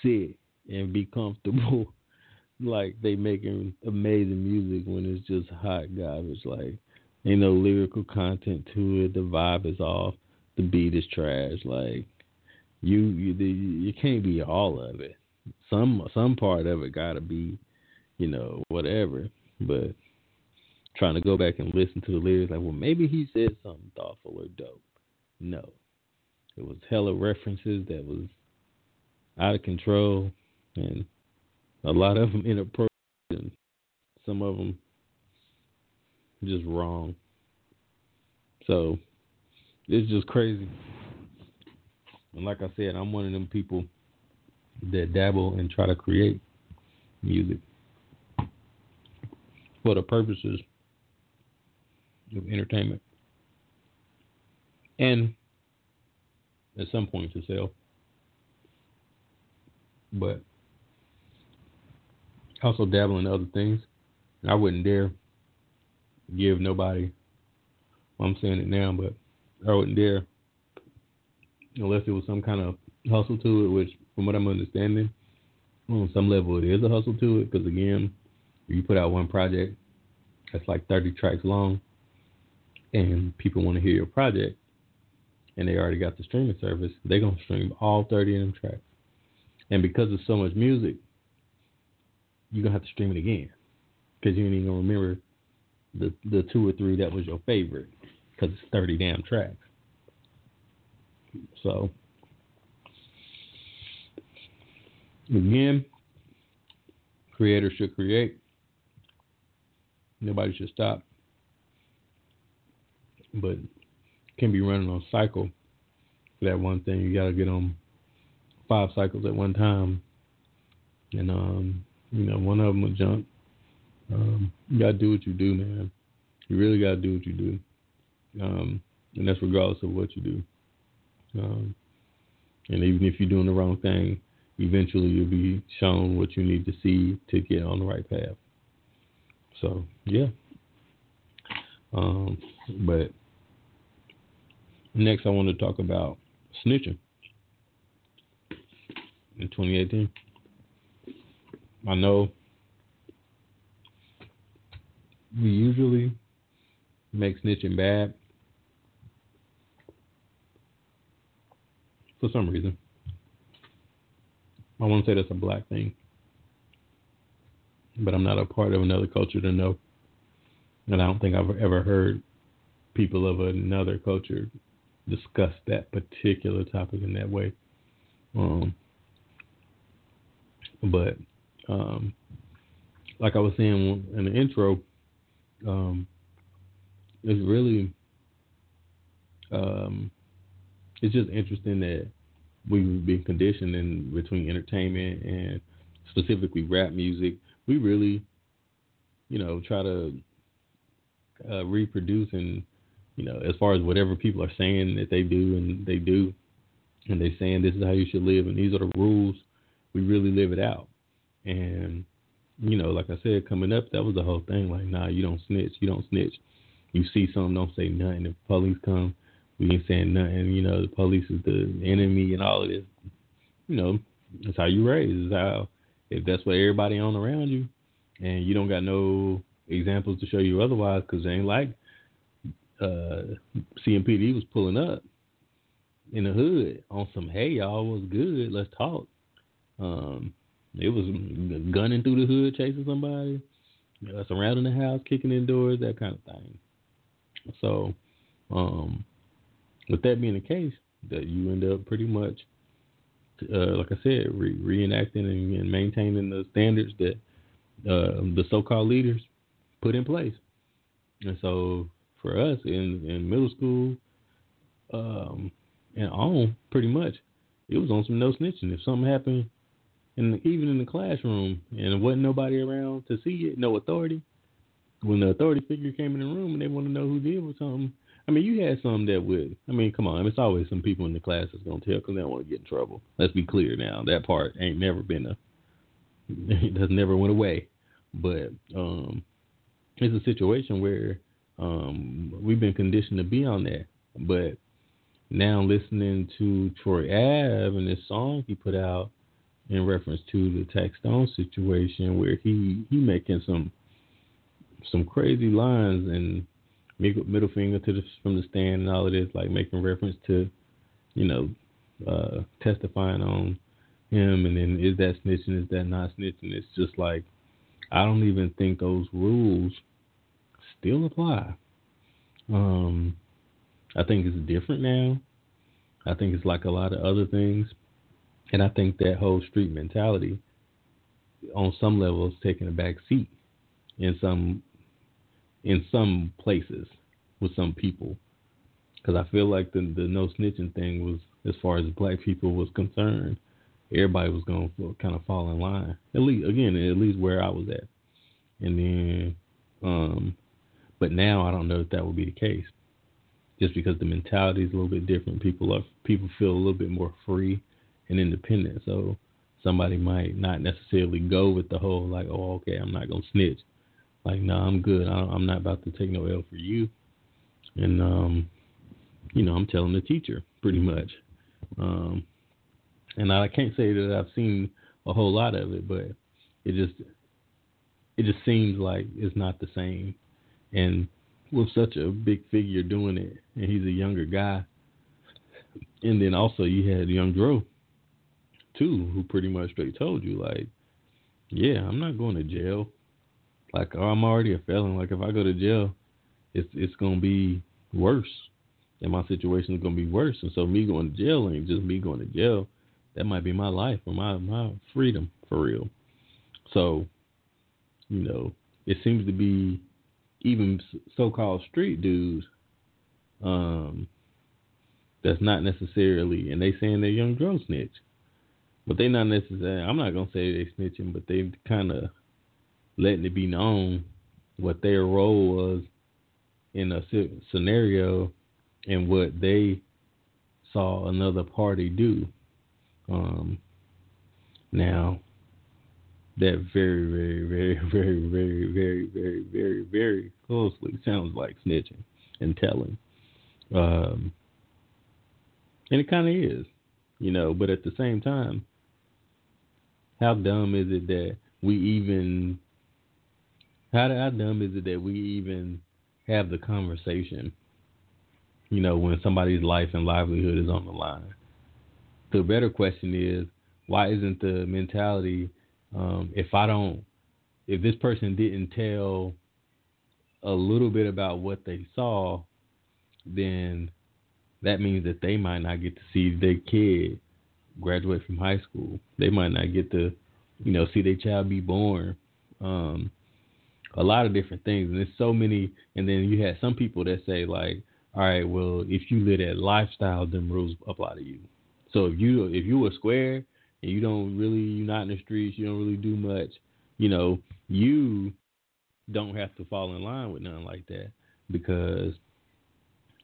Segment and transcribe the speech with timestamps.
[0.02, 0.36] sit
[0.68, 1.92] and be comfortable
[2.60, 6.44] like they making amazing music when it's just hot garbage.
[6.44, 6.74] Like
[7.24, 9.14] ain't no lyrical content to it.
[9.14, 10.14] The vibe is off.
[10.56, 11.58] The beat is trash.
[11.64, 12.04] Like
[12.80, 15.16] you you you can't be all of it.
[15.70, 17.58] Some some part of it gotta be,
[18.18, 19.28] you know, whatever.
[19.60, 19.94] But
[20.96, 23.90] trying to go back and listen to the lyrics, like, well, maybe he said something
[23.96, 24.82] thoughtful or dope.
[25.40, 25.62] No,
[26.56, 28.26] it was hella references that was
[29.40, 30.30] out of control,
[30.76, 31.04] and
[31.84, 32.90] a lot of them inappropriate,
[33.30, 33.50] and
[34.26, 34.78] some of them
[36.44, 37.14] just wrong.
[38.66, 38.98] So
[39.88, 40.68] it's just crazy.
[42.38, 43.84] And like I said, I'm one of them people
[44.92, 46.40] that dabble and try to create
[47.20, 47.58] music
[49.82, 50.60] for the purposes
[52.36, 53.02] of entertainment
[55.00, 55.34] and
[56.78, 57.72] at some point to sell.
[60.12, 60.40] But
[62.62, 63.80] also dabble in other things.
[64.48, 65.10] I wouldn't dare
[66.36, 67.10] give nobody.
[68.16, 69.12] Well, I'm saying it now, but
[69.68, 70.24] I wouldn't dare
[71.78, 72.76] unless it was some kind of
[73.10, 73.68] hustle to it.
[73.68, 75.10] Which, from what I'm understanding,
[75.88, 77.50] on some level, it is a hustle to it.
[77.50, 78.12] Because again,
[78.66, 79.76] you put out one project
[80.52, 81.80] that's like 30 tracks long,
[82.94, 84.58] and people want to hear your project,
[85.56, 88.82] and they already got the streaming service, they're gonna stream all 30 of them tracks.
[89.70, 90.96] And because there's so much music,
[92.50, 93.50] you're gonna have to stream it again
[94.20, 95.18] because you ain't even gonna remember
[95.94, 97.88] the the two or three that was your favorite
[98.32, 99.56] because it's 30 damn tracks.
[101.62, 101.90] So
[105.30, 105.84] again,
[107.32, 108.38] creators should create.
[110.20, 111.02] Nobody should stop.
[113.34, 113.58] But
[114.38, 115.50] can be running on cycle
[116.38, 117.00] for that one thing.
[117.00, 117.76] You got to get on
[118.68, 120.02] five cycles at one time,
[121.12, 123.26] and um, you know, one of them will jump.
[124.12, 125.90] Um, you got to do what you do, man.
[126.48, 127.58] You really got to do what you do,
[128.42, 128.80] um,
[129.16, 130.42] and that's regardless of what you do.
[131.34, 131.74] Um,
[132.68, 134.20] and even if you're doing the wrong thing,
[134.58, 138.36] eventually you'll be shown what you need to see to get on the right path.
[139.60, 140.26] So yeah.
[141.92, 142.38] Um,
[142.80, 143.10] but
[144.94, 146.18] next, I want to talk about
[146.64, 146.98] snitching
[149.38, 150.08] in 2018.
[151.88, 152.28] I know
[155.40, 156.12] we usually
[157.12, 158.14] make snitching bad
[162.20, 162.76] for some reason.
[164.80, 165.94] I won't say that's a black thing,
[167.98, 169.76] but I'm not a part of another culture to know.
[170.86, 172.22] And I don't think I've ever heard
[172.94, 174.48] people of another culture
[175.08, 177.52] discuss that particular topic in that way.
[178.36, 178.74] Um,
[180.82, 181.16] but
[181.68, 182.14] um,
[183.18, 184.80] like I was saying in the intro,
[185.66, 186.06] um,
[187.24, 187.92] it's really
[189.50, 190.10] um,
[191.02, 192.08] it's just interesting that
[192.68, 195.60] we've been conditioned in between entertainment and
[196.10, 197.34] specifically rap music.
[197.66, 198.22] We really,
[199.28, 200.12] you know, try to
[201.50, 202.62] uh, reproduce and
[203.16, 206.32] you know, as far as whatever people are saying that they do and they do,
[207.08, 209.34] and they saying this is how you should live and these are the rules,
[209.92, 210.86] we really live it out.
[211.44, 212.04] And
[212.60, 214.70] you know, like I said, coming up, that was the whole thing.
[214.70, 215.72] Like, nah, you don't snitch.
[215.80, 216.34] You don't snitch.
[216.92, 218.26] You see something, don't say nothing.
[218.26, 219.14] If police come,
[219.58, 220.52] we ain't saying nothing.
[220.52, 222.84] You know, the police is the enemy and all of this.
[223.66, 223.98] You know,
[224.44, 225.26] that's how you raise.
[225.26, 225.68] Is how
[226.10, 227.68] if that's what everybody on around you,
[228.20, 231.70] and you don't got no examples to show you otherwise, because ain't like
[232.80, 233.22] uh,
[233.86, 235.02] CMPD was pulling up
[236.12, 239.06] in the hood on some hey y'all was good let's talk
[239.78, 240.32] um
[240.74, 241.04] it was
[241.72, 243.40] gunning through the hood chasing somebody
[244.16, 246.58] uh, surrounding the house kicking in doors that kind of thing
[247.60, 247.92] so
[248.50, 249.04] um
[249.88, 250.72] with that being the case
[251.10, 252.46] that you end up pretty much
[253.52, 257.14] uh, like I said re- reenacting and, and, maintaining the standards that
[257.88, 259.20] uh, the so-called leaders
[259.80, 260.34] put in place
[261.22, 261.88] and so
[262.20, 263.96] for us in in middle school
[264.92, 265.52] um,
[265.96, 267.14] and on, pretty much,
[267.68, 268.72] it was on some no snitching.
[268.72, 269.48] If something happened,
[270.16, 274.22] and even in the classroom, and there wasn't nobody around to see it, no authority.
[275.02, 277.40] When the authority figure came in the room and they want to know who did
[277.58, 277.92] something,
[278.28, 279.56] I mean, you had some that would.
[279.68, 282.14] I mean, come on, it's always some people in the class that's gonna tell because
[282.14, 283.00] they don't want to get in trouble.
[283.16, 284.02] Let's be clear now.
[284.04, 285.36] That part ain't never been a.
[286.50, 287.68] It has never went away,
[288.12, 289.24] but um,
[289.96, 291.20] it's a situation where
[291.58, 293.86] um, we've been conditioned to be on that.
[294.14, 294.58] But
[295.30, 299.10] now listening to Troy Ave and this song he put out
[299.70, 303.72] in reference to the Taxstone situation, where he he making some
[304.92, 306.46] some crazy lines and
[306.98, 310.48] middle finger to the from the stand and all of this, like making reference to
[311.14, 311.48] you know
[312.06, 313.58] uh, testifying on
[314.10, 315.62] him, and then is that snitching?
[315.62, 316.52] Is that not snitching?
[316.52, 317.24] It's just like
[317.90, 319.72] I don't even think those rules
[320.78, 321.54] still apply.
[322.52, 323.16] Um,
[323.96, 325.18] I think it's different now.
[326.06, 327.68] I think it's like a lot of other things,
[328.52, 330.38] and I think that whole street mentality,
[331.54, 333.28] on some levels, taking a back seat
[333.98, 334.62] in some
[335.64, 336.86] in some places
[337.40, 338.16] with some people,
[338.96, 342.54] because I feel like the the no snitching thing was as far as black people
[342.54, 343.36] was concerned,
[343.92, 345.96] everybody was going to kind of fall in line.
[346.14, 347.84] At least again, at least where I was at,
[348.60, 349.36] and then
[349.82, 350.36] um,
[350.98, 352.64] but now I don't know if that will be the case,
[353.60, 355.42] just because the mentality is a little bit different.
[355.42, 357.60] People are people feel a little bit more free
[358.08, 358.82] and independent.
[358.84, 359.16] So
[359.62, 363.60] somebody might not necessarily go with the whole like, oh, okay, I'm not gonna snitch.
[364.24, 365.06] Like, no, I'm good.
[365.06, 366.88] I'm not about to take no L for you.
[367.76, 368.50] And um,
[369.32, 371.10] you know, I'm telling the teacher pretty much.
[371.78, 372.24] Um,
[373.16, 374.70] and I can't say that I've seen
[375.06, 376.10] a whole lot of it, but
[376.64, 376.94] it just
[378.16, 380.14] it just seems like it's not the same
[380.72, 381.08] and
[381.52, 384.64] with such a big figure doing it, and he's a younger guy.
[386.02, 387.62] And then also you had Young Dro,
[388.78, 390.66] too, who pretty much straight told you like,
[391.48, 392.88] yeah, I'm not going to jail.
[393.72, 394.96] Like oh, I'm already a felon.
[394.96, 395.94] Like if I go to jail,
[396.54, 398.28] it's it's gonna be worse,
[399.02, 400.36] and my situation is gonna be worse.
[400.42, 402.68] And so me going to jail ain't just me going to jail.
[403.14, 405.88] That might be my life or my my freedom for real.
[406.72, 407.06] So,
[408.08, 408.52] you know,
[408.86, 409.80] it seems to be
[410.42, 410.80] even
[411.16, 412.44] so-called street dudes
[413.42, 414.08] um,
[415.22, 417.92] that's not necessarily, and they saying they're Young Dro snitch,
[418.86, 419.82] but they not necessarily.
[419.82, 422.10] I'm not gonna say they snitching, but they kind of
[422.98, 424.04] letting it be known
[424.58, 425.82] what their role was
[426.74, 427.02] in a
[427.50, 428.30] scenario
[428.86, 429.80] and what they
[430.72, 432.26] saw another party do.
[433.08, 433.58] Um,
[434.70, 435.20] Now,
[436.38, 442.02] that very, very, very, very, very, very, very, very, very closely sounds like snitching
[442.40, 442.96] and telling.
[443.74, 444.32] Um,
[445.90, 446.66] and it kind of is,
[447.18, 448.64] you know, but at the same time,
[450.20, 452.58] how dumb is it that we even,
[453.92, 455.80] how, how dumb is it that we even
[456.26, 457.52] have the conversation,
[458.70, 461.34] you know, when somebody's life and livelihood is on the line?
[462.32, 463.46] The better question is,
[463.86, 465.50] why isn't the mentality
[465.96, 467.04] um, if I don't,
[467.66, 469.34] if this person didn't tell
[470.42, 472.42] a little bit about what they saw,
[473.26, 473.90] then
[474.62, 477.18] that means that they might not get to see their kid
[477.80, 478.98] graduate from high school.
[479.18, 480.12] They might not get to,
[480.64, 482.16] you know, see their child be born.
[482.60, 483.10] Um,
[483.98, 485.70] a lot of different things, and there's so many.
[485.96, 487.82] And then you have some people that say like,
[488.14, 491.40] all right, well, if you live that lifestyle, then rules apply to you.
[491.92, 493.44] So if you if you were square
[493.82, 496.50] and you don't really you're not in the streets, you don't really do much,
[496.98, 498.32] you know, you
[499.10, 501.10] don't have to fall in line with nothing like that
[501.50, 502.12] because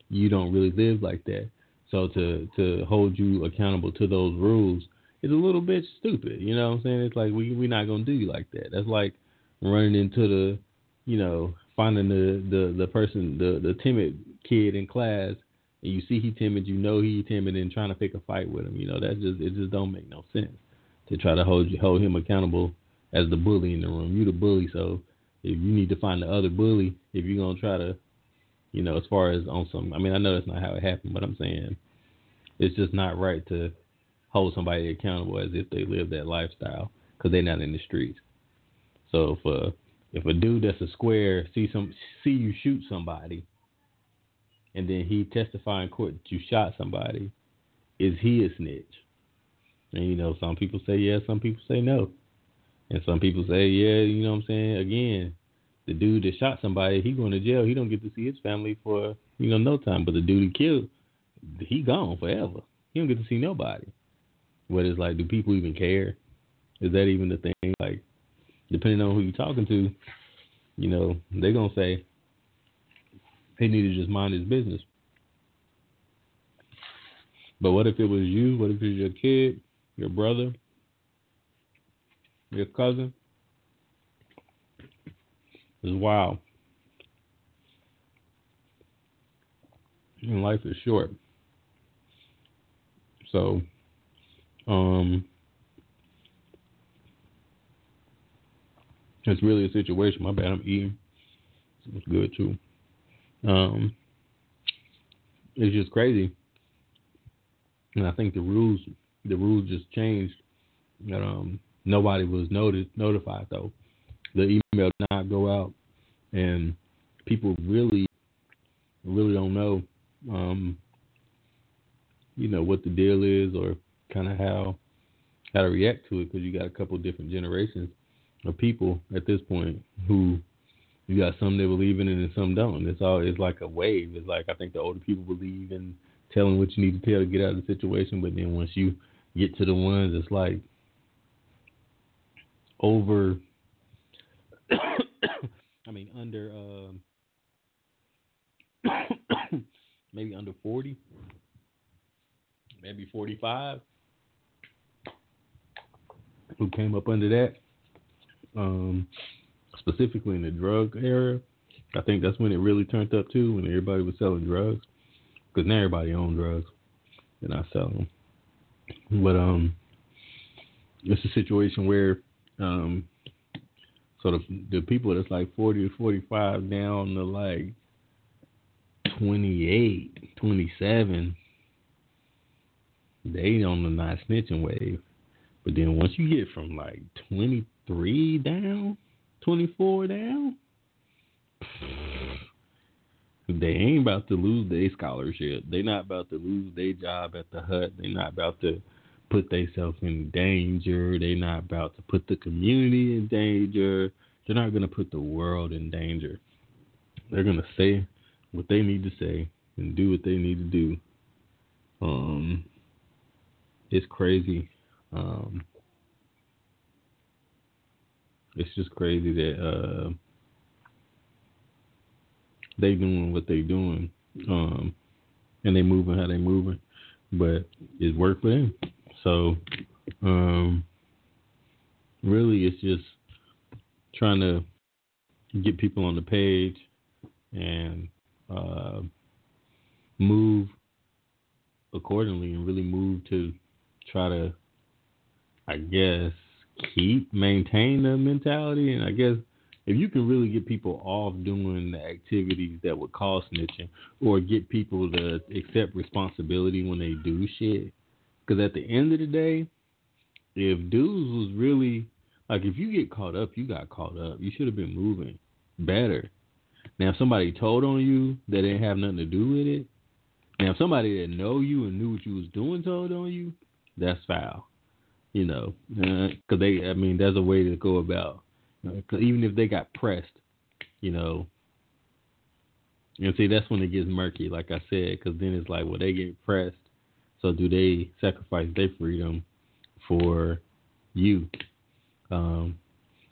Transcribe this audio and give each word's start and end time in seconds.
you 0.09 0.29
don't 0.29 0.53
really 0.53 0.73
live 0.73 1.03
like 1.03 1.23
that. 1.25 1.49
So 1.91 2.09
to 2.09 2.49
to 2.57 2.85
hold 2.87 3.19
you 3.19 3.45
accountable 3.45 3.93
to 3.93 4.07
those 4.07 4.35
rules 4.35 4.83
is 5.23 5.31
a 5.31 5.35
little 5.35 5.61
bit 5.61 5.85
stupid. 5.99 6.41
You 6.41 6.57
know 6.57 6.71
what 6.71 6.77
I'm 6.77 6.83
saying? 6.83 7.01
It's 7.03 7.17
like 7.17 7.33
we 7.33 7.55
we're 7.55 7.69
not 7.69 7.87
gonna 7.87 8.05
do 8.05 8.13
you 8.13 8.27
like 8.27 8.51
that. 8.53 8.71
That's 8.73 8.87
like 8.87 9.15
running 9.63 9.95
into 9.95 10.29
the, 10.29 10.59
you 11.07 11.19
know, 11.19 11.55
finding 11.77 12.09
the 12.09 12.43
the 12.51 12.75
the 12.77 12.87
person 12.87 13.39
the 13.39 13.61
the 13.61 13.75
timid 13.83 14.19
kid 14.49 14.75
in 14.75 14.87
class 14.87 15.35
and 15.85 15.93
you 15.93 16.03
see 16.09 16.19
he 16.19 16.33
timid, 16.33 16.67
you 16.67 16.77
know 16.77 17.01
he 17.01 17.23
timid, 17.23 17.57
and 17.57 17.71
trying 17.71 17.91
to 17.91 17.95
pick 17.95 18.15
a 18.15 18.21
fight 18.21 18.51
with 18.51 18.67
him. 18.67 18.75
You 18.75 18.89
know 18.89 19.01
that 19.01 19.21
just 19.21 19.41
it 19.41 19.55
just 19.55 19.71
don't 19.71 19.93
make 19.93 20.09
no 20.09 20.25
sense 20.33 20.57
to 21.09 21.17
try 21.17 21.35
to 21.35 21.45
hold 21.45 21.71
you 21.71 21.79
hold 21.81 22.01
him 22.01 22.17
accountable 22.17 22.73
as 23.13 23.29
the 23.31 23.37
bully 23.37 23.75
in 23.75 23.83
the 23.83 23.89
room. 23.89 24.17
You 24.17 24.25
the 24.25 24.33
bully, 24.33 24.69
so 24.73 25.01
if 25.43 25.59
you 25.59 25.73
need 25.73 25.91
to 25.91 25.97
find 25.97 26.23
the 26.23 26.33
other 26.33 26.49
bully, 26.49 26.97
if 27.13 27.25
you're 27.25 27.45
gonna 27.45 27.61
try 27.61 27.77
to, 27.77 27.97
you 28.73 28.83
know, 28.83 28.97
as 28.97 29.05
far 29.11 29.31
as 29.31 29.47
on 29.47 29.69
some, 29.71 29.93
I 29.93 29.99
mean, 29.99 30.15
I 30.15 30.19
know 30.19 30.35
that's 30.35 30.47
not 30.47 30.63
how 30.63 30.75
it 30.75 30.83
happened, 30.83 31.13
but 31.13 31.23
I'm 31.23 31.37
saying 31.39 31.77
it's 32.59 32.75
just 32.77 32.95
not 32.95 33.19
right 33.19 33.47
to 33.49 33.71
hold 34.31 34.55
somebody 34.55 34.91
accountable 34.91 35.39
as 35.39 35.51
if 35.53 35.69
they 35.71 35.85
live 35.85 36.11
that 36.11 36.27
lifestyle 36.27 36.91
because 37.17 37.31
they're 37.31 37.43
not 37.43 37.61
in 37.61 37.73
the 37.73 37.79
streets. 37.81 38.19
So 39.15 39.39
if 39.39 39.47
a 39.47 39.73
if 40.13 40.27
a 40.27 40.33
dude 40.33 40.65
that's 40.65 40.81
a 40.81 40.93
square 40.93 41.47
see 41.55 41.71
some 41.73 41.95
see 42.25 42.31
you 42.31 42.53
shoot 42.63 42.83
somebody 42.89 43.47
and 44.75 44.91
then 44.91 45.05
he 45.05 45.23
testify 45.25 45.85
in 45.85 45.89
court 45.89 46.15
that 46.15 46.33
you 46.33 46.41
shot 46.51 46.75
somebody, 46.77 47.31
is 48.01 48.15
he 48.21 48.45
a 48.45 48.49
snitch? 48.57 48.93
And 49.93 50.05
you 50.05 50.17
know, 50.17 50.35
some 50.41 50.57
people 50.57 50.81
say 50.85 50.97
yes, 50.97 51.23
some 51.29 51.39
people 51.39 51.63
say 51.69 51.81
no. 51.81 52.11
And 52.91 53.01
some 53.07 53.21
people 53.21 53.45
say, 53.49 53.69
yeah, 53.69 54.03
you 54.03 54.25
know 54.25 54.33
what 54.33 54.39
I'm 54.39 54.45
saying? 54.49 54.77
Again, 54.79 55.35
the 55.87 55.95
dude 55.95 56.25
that 56.25 56.37
shot 56.39 56.59
somebody, 56.61 57.01
he 57.01 57.13
going 57.13 57.31
to 57.31 57.41
jail. 57.41 57.65
He 57.65 57.73
don't 57.73 57.89
get 57.89 58.03
to 58.03 58.11
see 58.15 58.27
his 58.27 58.39
family 58.43 58.77
for, 58.83 59.17
you 59.39 59.49
know, 59.49 59.59
no 59.59 59.79
time. 59.79 60.05
But 60.05 60.15
the 60.15 60.21
dude 60.21 60.43
he 60.43 60.51
killed, 60.51 60.89
he 61.61 61.83
gone 61.83 62.19
forever. 62.19 62.61
He 62.93 63.01
don't 63.01 63.09
get 63.09 63.19
to 63.19 63.29
see 63.29 63.39
nobody. 63.39 63.87
What 64.69 64.85
is 64.85 64.99
like, 64.99 65.17
do 65.17 65.25
people 65.25 65.55
even 65.55 65.73
care? 65.73 66.17
Is 66.81 66.93
that 66.93 67.05
even 67.05 67.29
the 67.29 67.39
thing? 67.39 67.75
Like, 67.81 68.03
depending 68.75 69.01
on 69.03 69.15
who 69.15 69.21
you're 69.21 69.33
talking 69.33 69.65
to, 69.67 69.89
you 70.77 70.89
know, 70.89 71.17
they're 71.31 71.53
gonna 71.53 71.73
say, 71.77 72.05
he 73.57 73.69
need 73.69 73.83
to 73.83 73.95
just 73.95 74.11
mind 74.11 74.35
his 74.35 74.43
business. 74.43 74.83
But 77.61 77.71
what 77.71 77.87
if 77.87 78.01
it 78.01 78.07
was 78.07 78.23
you? 78.23 78.59
What 78.59 78.73
if 78.73 78.83
it 78.83 78.89
was 78.89 78.97
your 78.97 79.11
kid, 79.11 79.61
your 79.97 80.09
brother, 80.09 80.53
your 82.51 82.67
cousin? 82.67 83.15
It's 85.85 85.95
wild. 85.95 86.39
And 90.23 90.43
life 90.43 90.61
is 90.65 90.77
short. 90.85 91.13
So, 93.31 93.63
um, 94.67 95.25
it's 99.27 99.43
really 99.43 99.67
a 99.67 99.73
situation. 99.73 100.23
My 100.23 100.33
bad, 100.33 100.47
I'm 100.47 100.63
eating. 100.65 100.97
It's 101.95 102.07
good 102.07 102.33
too. 102.37 102.57
Um, 103.47 103.95
it's 105.57 105.75
just 105.75 105.91
crazy, 105.91 106.33
and 107.95 108.07
I 108.07 108.13
think 108.13 108.35
the 108.35 108.41
rules 108.41 108.81
the 109.25 109.37
rules 109.37 109.69
just 109.69 109.91
changed. 109.93 110.35
That 111.09 111.23
um, 111.23 111.61
nobody 111.85 112.25
was 112.25 112.51
noted 112.51 112.89
notified 112.97 113.47
though. 113.51 113.73
The 114.35 114.61
email 114.75 114.91
did 114.99 115.07
not 115.11 115.29
go 115.29 115.51
out, 115.51 115.73
and 116.33 116.75
people 117.27 117.55
really 117.67 118.07
really 119.05 119.35
don't 119.35 119.55
know, 119.55 119.83
um, 120.31 120.79
you 122.37 122.49
know, 122.49 122.63
what 122.63 122.83
the 122.83 122.91
deal 122.91 123.23
is 123.23 123.55
or 123.55 123.77
kind 124.13 124.31
of 124.31 124.39
how 124.39 124.77
how 125.53 125.63
to 125.63 125.69
react 125.69 126.09
to 126.09 126.21
it 126.21 126.25
because 126.27 126.41
you 126.41 126.57
got 126.57 126.67
a 126.67 126.71
couple 126.71 126.97
different 126.99 127.31
generations 127.31 127.91
of 128.45 128.57
people 128.59 129.01
at 129.15 129.27
this 129.27 129.41
point 129.49 129.83
who 130.07 130.39
you 131.07 131.19
got 131.19 131.35
some 131.39 131.59
that 131.59 131.67
believe 131.67 132.01
in 132.01 132.09
it 132.09 132.13
and 132.13 132.33
some 132.35 132.55
don't. 132.55 132.87
It's 132.89 133.03
all 133.03 133.27
it's 133.27 133.39
like 133.39 133.61
a 133.61 133.69
wave. 133.69 134.13
It's 134.15 134.27
like 134.27 134.47
I 134.49 134.55
think 134.55 134.73
the 134.73 134.81
older 134.81 135.01
people 135.01 135.23
believe 135.35 135.73
in 135.73 135.95
telling 136.33 136.59
what 136.59 136.77
you 136.77 136.85
need 136.85 137.03
to 137.03 137.11
tell 137.11 137.21
to 137.21 137.27
get 137.27 137.43
out 137.43 137.51
of 137.51 137.67
the 137.67 137.75
situation, 137.75 138.21
but 138.21 138.35
then 138.35 138.53
once 138.55 138.71
you 138.75 138.95
get 139.37 139.57
to 139.59 139.65
the 139.65 139.75
ones, 139.75 140.15
it's 140.15 140.31
like 140.31 140.59
over. 142.81 143.37
I 145.87 145.91
mean, 145.91 146.09
under 146.19 146.51
uh, 148.85 148.91
maybe 150.13 150.35
under 150.35 150.53
forty, 150.63 150.97
maybe 152.83 153.07
forty-five, 153.13 153.81
who 156.59 156.69
came 156.71 156.95
up 156.95 157.09
under 157.09 157.29
that. 157.29 157.57
Um, 158.57 159.09
specifically 159.79 160.37
in 160.37 160.43
the 160.43 160.51
drug 160.51 160.97
era, 160.97 161.41
I 161.97 162.01
think 162.03 162.23
that's 162.23 162.39
when 162.39 162.53
it 162.53 162.57
really 162.59 162.85
turned 162.85 163.15
up 163.15 163.29
too, 163.31 163.55
when 163.55 163.67
everybody 163.67 164.03
was 164.03 164.15
selling 164.19 164.45
drugs. 164.45 164.85
Because 165.53 165.69
now 165.69 165.77
everybody 165.77 166.13
owns 166.13 166.37
drugs, 166.37 166.67
and 167.43 167.55
I 167.55 167.63
sell 167.73 167.89
them. 167.89 168.09
But 169.23 169.37
um, 169.37 169.77
it's 171.05 171.25
a 171.25 171.33
situation 171.33 171.87
where 171.87 172.19
um, 172.59 173.09
sort 174.21 174.35
of 174.35 174.43
the 174.71 174.81
people 174.81 175.15
that's 175.15 175.31
like 175.31 175.55
40 175.55 175.89
to 175.89 175.97
45 175.97 176.71
down 176.71 177.15
to 177.15 177.23
like 177.23 177.73
28, 179.19 180.37
27, 180.37 181.37
they 183.27 183.63
on 183.63 183.83
the 183.83 183.91
not 183.91 184.19
snitching 184.29 184.63
wave. 184.63 185.01
But 185.65 185.75
then 185.75 185.97
once 185.97 186.13
you 186.17 186.29
get 186.29 186.53
from 186.53 186.77
like 186.77 187.01
23 187.87 188.39
down, 188.39 188.97
24 189.43 190.07
down, 190.09 190.57
they 193.49 193.67
ain't 193.67 194.03
about 194.03 194.27
to 194.29 194.35
lose 194.35 194.71
their 194.71 194.89
scholarship. 194.97 195.65
They're 195.71 195.83
not 195.83 196.05
about 196.07 196.31
to 196.31 196.37
lose 196.39 196.75
their 196.75 196.95
job 196.95 197.35
at 197.37 197.51
the 197.51 197.61
hut. 197.61 197.93
They're 197.99 198.11
not 198.11 198.33
about 198.33 198.61
to 198.63 198.81
put 199.31 199.51
themselves 199.51 199.99
in 200.01 200.31
danger. 200.31 201.19
They're 201.19 201.37
not 201.37 201.61
about 201.61 201.95
to 201.97 202.03
put 202.03 202.27
the 202.27 202.37
community 202.37 203.17
in 203.17 203.29
danger. 203.29 204.13
They're 204.47 204.57
not 204.57 204.73
gonna 204.73 204.89
put 204.89 205.11
the 205.11 205.21
world 205.21 205.73
in 205.73 205.91
danger. 205.91 206.39
They're 207.31 207.45
gonna 207.45 207.67
say 207.77 208.07
what 208.53 208.67
they 208.69 208.81
need 208.83 209.03
to 209.03 209.11
say 209.19 209.49
and 209.77 209.95
do 209.95 210.11
what 210.11 210.23
they 210.25 210.37
need 210.37 210.59
to 210.59 210.65
do. 210.65 210.97
Um, 212.01 212.65
it's 213.91 214.07
crazy. 214.09 214.69
Um, 215.13 215.65
it's 218.57 218.75
just 218.75 218.91
crazy 218.91 219.33
that 219.33 219.63
uh, 219.63 220.11
they 222.79 222.95
doing 222.95 223.33
what 223.33 223.47
they 223.47 223.61
doing, 223.61 224.11
um, 224.49 224.95
and 225.65 225.77
they 225.77 225.83
moving 225.83 226.19
how 226.19 226.27
they 226.27 226.37
moving, 226.37 226.79
but 227.33 227.69
it 228.01 228.17
worked 228.17 228.43
for 228.43 228.51
them. 228.51 228.75
So, 229.23 229.57
um, 230.23 230.85
really, 232.23 232.67
it's 232.67 232.81
just 232.81 233.05
trying 234.15 234.41
to 234.41 234.65
get 235.63 235.79
people 235.79 236.05
on 236.05 236.17
the 236.17 236.23
page 236.23 236.77
and 237.53 238.09
uh, 238.51 239.01
move 240.19 240.69
accordingly 241.95 242.53
and 242.53 242.67
really 242.67 242.83
move 242.83 243.25
to 243.31 243.53
try 244.11 244.29
to, 244.29 244.53
I 245.69 245.77
guess, 245.77 246.33
keep 246.95 247.33
maintain 247.33 248.03
the 248.03 248.17
mentality. 248.17 248.95
And 248.95 249.05
I 249.05 249.11
guess 249.11 249.37
if 249.87 249.97
you 249.97 250.09
can 250.09 250.27
really 250.29 250.49
get 250.49 250.67
people 250.67 251.03
off 251.05 251.35
doing 251.45 251.91
the 251.91 252.03
activities 252.03 252.79
that 252.83 252.97
would 252.97 253.13
cause 253.13 253.45
snitching, 253.53 253.89
or 254.25 254.41
get 254.41 254.69
people 254.69 255.11
to 255.11 255.41
accept 255.55 255.95
responsibility 255.95 256.83
when 256.89 256.99
they 256.99 257.15
do 257.23 257.47
shit, 257.59 257.93
because 258.47 258.63
at 258.63 258.75
the 258.75 258.85
end 258.89 259.13
of 259.13 259.19
the 259.19 259.27
day, 259.27 259.67
if 260.57 260.79
dudes 260.91 261.31
was 261.31 261.53
really 261.55 262.09
like, 262.49 262.65
if 262.65 262.77
you 262.77 262.93
get 262.93 263.11
caught 263.11 263.35
up, 263.35 263.51
you 263.55 263.67
got 263.67 263.89
caught 263.89 264.17
up. 264.19 264.37
You 264.39 264.51
should 264.57 264.67
have 264.67 264.77
been 264.77 264.95
moving 264.95 265.39
better. 265.79 266.31
Now, 266.99 267.11
if 267.11 267.17
somebody 267.17 267.53
told 267.53 267.85
on 267.85 268.01
you 268.01 268.37
that 268.49 268.63
didn't 268.63 268.83
have 268.83 268.99
nothing 268.99 269.17
to 269.17 269.25
do 269.25 269.51
with 269.51 269.67
it, 269.67 269.87
now 270.61 270.71
if 270.73 270.79
somebody 270.79 271.21
that 271.21 271.35
know 271.35 271.61
you 271.61 271.85
and 271.85 271.99
knew 271.99 272.13
what 272.13 272.27
you 272.27 272.37
was 272.37 272.47
doing 272.53 272.83
told 272.83 273.13
on 273.13 273.33
you, 273.33 273.53
that's 273.97 274.21
foul. 274.27 274.69
You 275.35 275.45
know, 275.45 275.75
because 275.89 276.37
uh, 276.53 276.57
they, 276.57 276.89
I 276.89 276.95
mean, 276.95 277.19
there's 277.19 277.37
a 277.37 277.43
way 277.43 277.65
to 277.65 277.77
go 277.77 277.99
about. 277.99 278.43
Cause 279.11 279.21
even 279.21 279.45
if 279.45 279.55
they 279.55 279.67
got 279.67 279.93
pressed, 279.93 280.31
you 281.01 281.11
know, 281.11 281.47
and 283.19 283.35
see 283.37 283.47
that's 283.47 283.69
when 283.69 283.83
it 283.83 283.93
gets 283.93 284.09
murky. 284.09 284.49
Like 284.49 284.71
I 284.71 284.79
said, 284.91 285.19
because 285.19 285.39
then 285.39 285.55
it's 285.55 285.69
like, 285.69 285.85
well, 285.87 285.99
they 285.99 286.13
get 286.13 286.43
pressed, 286.45 286.77
so 287.43 287.53
do 287.53 287.69
they 287.69 288.11
sacrifice 288.21 288.69
their 288.75 288.89
freedom 288.99 289.45
for 290.07 290.61
you? 291.15 291.49
Um, 292.31 292.79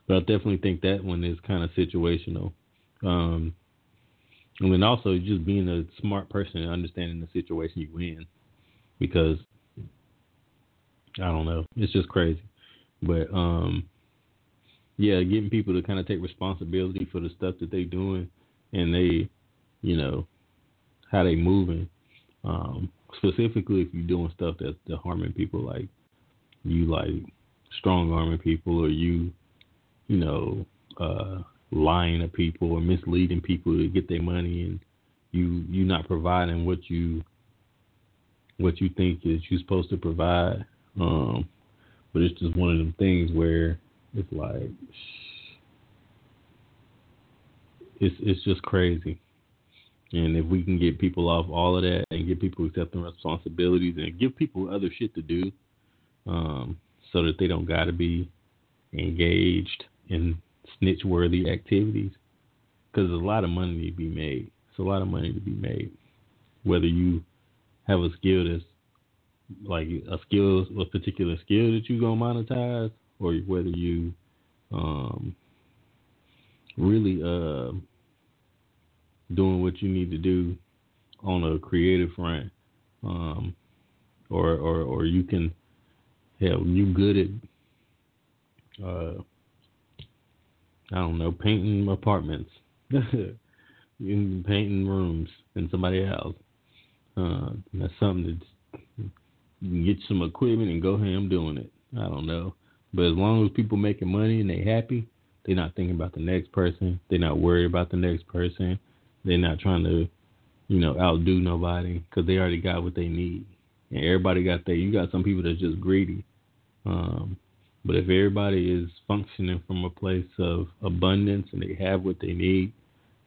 but 0.06 0.16
I 0.16 0.20
definitely 0.20 0.58
think 0.58 0.80
that 0.82 1.04
one 1.04 1.24
is 1.24 1.38
kind 1.46 1.62
of 1.62 1.70
situational. 1.70 2.52
Um, 3.02 3.54
and 4.60 4.72
then 4.72 4.82
also 4.82 5.18
just 5.18 5.44
being 5.44 5.68
a 5.68 5.84
smart 6.00 6.28
person 6.28 6.62
and 6.62 6.70
understanding 6.70 7.20
the 7.20 7.28
situation 7.32 7.88
you're 7.90 8.02
in, 8.02 8.26
because 8.98 9.38
I 11.18 11.26
don't 11.26 11.46
know, 11.46 11.64
it's 11.76 11.92
just 11.92 12.08
crazy. 12.08 12.42
But 13.02 13.32
um, 13.34 13.84
yeah, 14.96 15.22
getting 15.22 15.50
people 15.50 15.74
to 15.74 15.82
kind 15.82 15.98
of 15.98 16.06
take 16.06 16.22
responsibility 16.22 17.08
for 17.10 17.20
the 17.20 17.30
stuff 17.36 17.56
that 17.60 17.70
they're 17.70 17.84
doing 17.84 18.30
and 18.72 18.94
they, 18.94 19.28
you 19.82 19.96
know, 19.96 20.26
how 21.10 21.24
they 21.24 21.34
moving. 21.34 21.88
Um, 22.44 22.90
specifically, 23.16 23.82
if 23.82 23.88
you're 23.92 24.06
doing 24.06 24.32
stuff 24.34 24.56
that's, 24.58 24.76
harming 25.02 25.32
people, 25.32 25.60
like 25.60 25.88
you 26.64 26.86
like 26.86 27.10
strong 27.78 28.12
arming 28.12 28.38
people 28.38 28.84
or 28.84 28.88
you, 28.88 29.32
you 30.08 30.16
know, 30.18 30.64
uh, 31.00 31.42
lying 31.70 32.20
to 32.20 32.28
people 32.28 32.72
or 32.72 32.80
misleading 32.80 33.40
people 33.40 33.76
to 33.76 33.88
get 33.88 34.08
their 34.08 34.22
money 34.22 34.62
and 34.62 34.80
you 35.32 35.64
you 35.70 35.84
not 35.84 36.06
providing 36.06 36.66
what 36.66 36.78
you 36.90 37.22
what 38.58 38.80
you 38.80 38.90
think 38.90 39.20
is 39.24 39.40
you 39.48 39.58
supposed 39.58 39.90
to 39.90 39.96
provide. 39.96 40.64
Um, 41.00 41.48
but 42.12 42.22
it's 42.22 42.38
just 42.38 42.56
one 42.56 42.70
of 42.72 42.78
them 42.78 42.94
things 42.98 43.30
where 43.32 43.78
it's 44.14 44.32
like 44.32 44.70
it's 48.00 48.16
it's 48.20 48.42
just 48.44 48.62
crazy. 48.62 49.18
And 50.12 50.36
if 50.36 50.44
we 50.44 50.62
can 50.62 50.78
get 50.78 50.98
people 50.98 51.28
off 51.28 51.46
all 51.48 51.76
of 51.76 51.82
that 51.84 52.04
and 52.10 52.26
get 52.26 52.40
people 52.40 52.66
accepting 52.66 53.02
responsibilities 53.02 53.94
and 53.96 54.18
give 54.18 54.36
people 54.36 54.68
other 54.68 54.90
shit 54.98 55.14
to 55.14 55.22
do, 55.22 55.50
um, 56.26 56.78
so 57.12 57.22
that 57.22 57.38
they 57.38 57.46
don't 57.46 57.64
got 57.64 57.84
to 57.84 57.92
be 57.92 58.28
engaged 58.92 59.84
in 60.08 60.36
snitch 60.78 61.02
worthy 61.04 61.50
activities 61.50 62.10
because 62.90 63.08
there's 63.08 63.22
a 63.22 63.24
lot 63.24 63.44
of 63.44 63.50
money 63.50 63.90
to 63.90 63.96
be 63.96 64.08
made. 64.08 64.50
It's 64.68 64.78
a 64.78 64.82
lot 64.82 65.00
of 65.00 65.08
money 65.08 65.32
to 65.32 65.40
be 65.40 65.52
made. 65.52 65.90
Whether 66.64 66.86
you 66.86 67.22
have 67.86 68.00
a 68.00 68.10
skill 68.18 68.44
that's 68.48 68.64
like 69.64 69.88
a 69.88 70.18
skill, 70.26 70.66
a 70.80 70.84
particular 70.86 71.36
skill 71.44 71.72
that 71.72 71.88
you 71.88 72.00
gonna 72.00 72.20
monetize, 72.20 72.90
or 73.18 73.34
whether 73.46 73.68
you 73.68 74.12
um, 74.72 75.34
really 76.76 77.22
uh, 77.22 77.72
doing 79.34 79.62
what 79.62 79.80
you 79.82 79.88
need 79.88 80.10
to 80.10 80.18
do 80.18 80.56
on 81.22 81.44
a 81.44 81.58
creative 81.58 82.10
front, 82.14 82.50
um, 83.04 83.54
or 84.30 84.52
or 84.52 84.82
or 84.82 85.04
you 85.04 85.22
can 85.22 85.52
hell 86.40 86.62
you 86.64 86.92
good 86.92 87.16
at 87.16 88.84
uh, 88.84 89.14
I 90.92 90.96
don't 90.96 91.18
know, 91.18 91.32
painting 91.32 91.88
apartments, 91.88 92.50
painting 92.90 94.86
rooms 94.86 95.28
in 95.54 95.68
somebody 95.70 96.04
else. 96.04 96.36
Uh, 97.16 97.50
that's 97.72 97.92
something 97.98 98.24
that 98.38 98.46
get 99.62 99.98
some 100.08 100.22
equipment 100.22 100.70
and 100.70 100.82
go 100.82 100.96
ham 100.96 101.28
doing 101.28 101.58
it. 101.58 101.70
I 101.96 102.08
don't 102.08 102.26
know, 102.26 102.54
but 102.94 103.06
as 103.06 103.14
long 103.14 103.44
as 103.44 103.52
people 103.52 103.76
making 103.78 104.08
money 104.08 104.40
and 104.40 104.50
they 104.50 104.64
happy, 104.64 105.06
they're 105.44 105.56
not 105.56 105.74
thinking 105.74 105.94
about 105.94 106.14
the 106.14 106.20
next 106.20 106.52
person. 106.52 107.00
They're 107.08 107.18
not 107.18 107.38
worried 107.38 107.66
about 107.66 107.90
the 107.90 107.96
next 107.96 108.26
person. 108.28 108.78
They're 109.24 109.38
not 109.38 109.58
trying 109.58 109.84
to, 109.84 110.08
you 110.68 110.80
know, 110.80 110.98
outdo 110.98 111.38
nobody 111.40 111.98
because 111.98 112.26
they 112.26 112.36
already 112.38 112.60
got 112.60 112.82
what 112.82 112.94
they 112.94 113.08
need. 113.08 113.44
And 113.90 114.04
everybody 114.04 114.44
got 114.44 114.64
that. 114.66 114.74
You 114.74 114.92
got 114.92 115.10
some 115.10 115.22
people 115.22 115.42
that's 115.42 115.60
just 115.60 115.80
greedy. 115.80 116.24
Um, 116.86 117.36
but 117.84 117.96
if 117.96 118.04
everybody 118.04 118.70
is 118.70 118.88
functioning 119.08 119.62
from 119.66 119.84
a 119.84 119.90
place 119.90 120.26
of 120.38 120.68
abundance 120.82 121.48
and 121.52 121.62
they 121.62 121.74
have 121.82 122.02
what 122.02 122.16
they 122.20 122.32
need, 122.32 122.72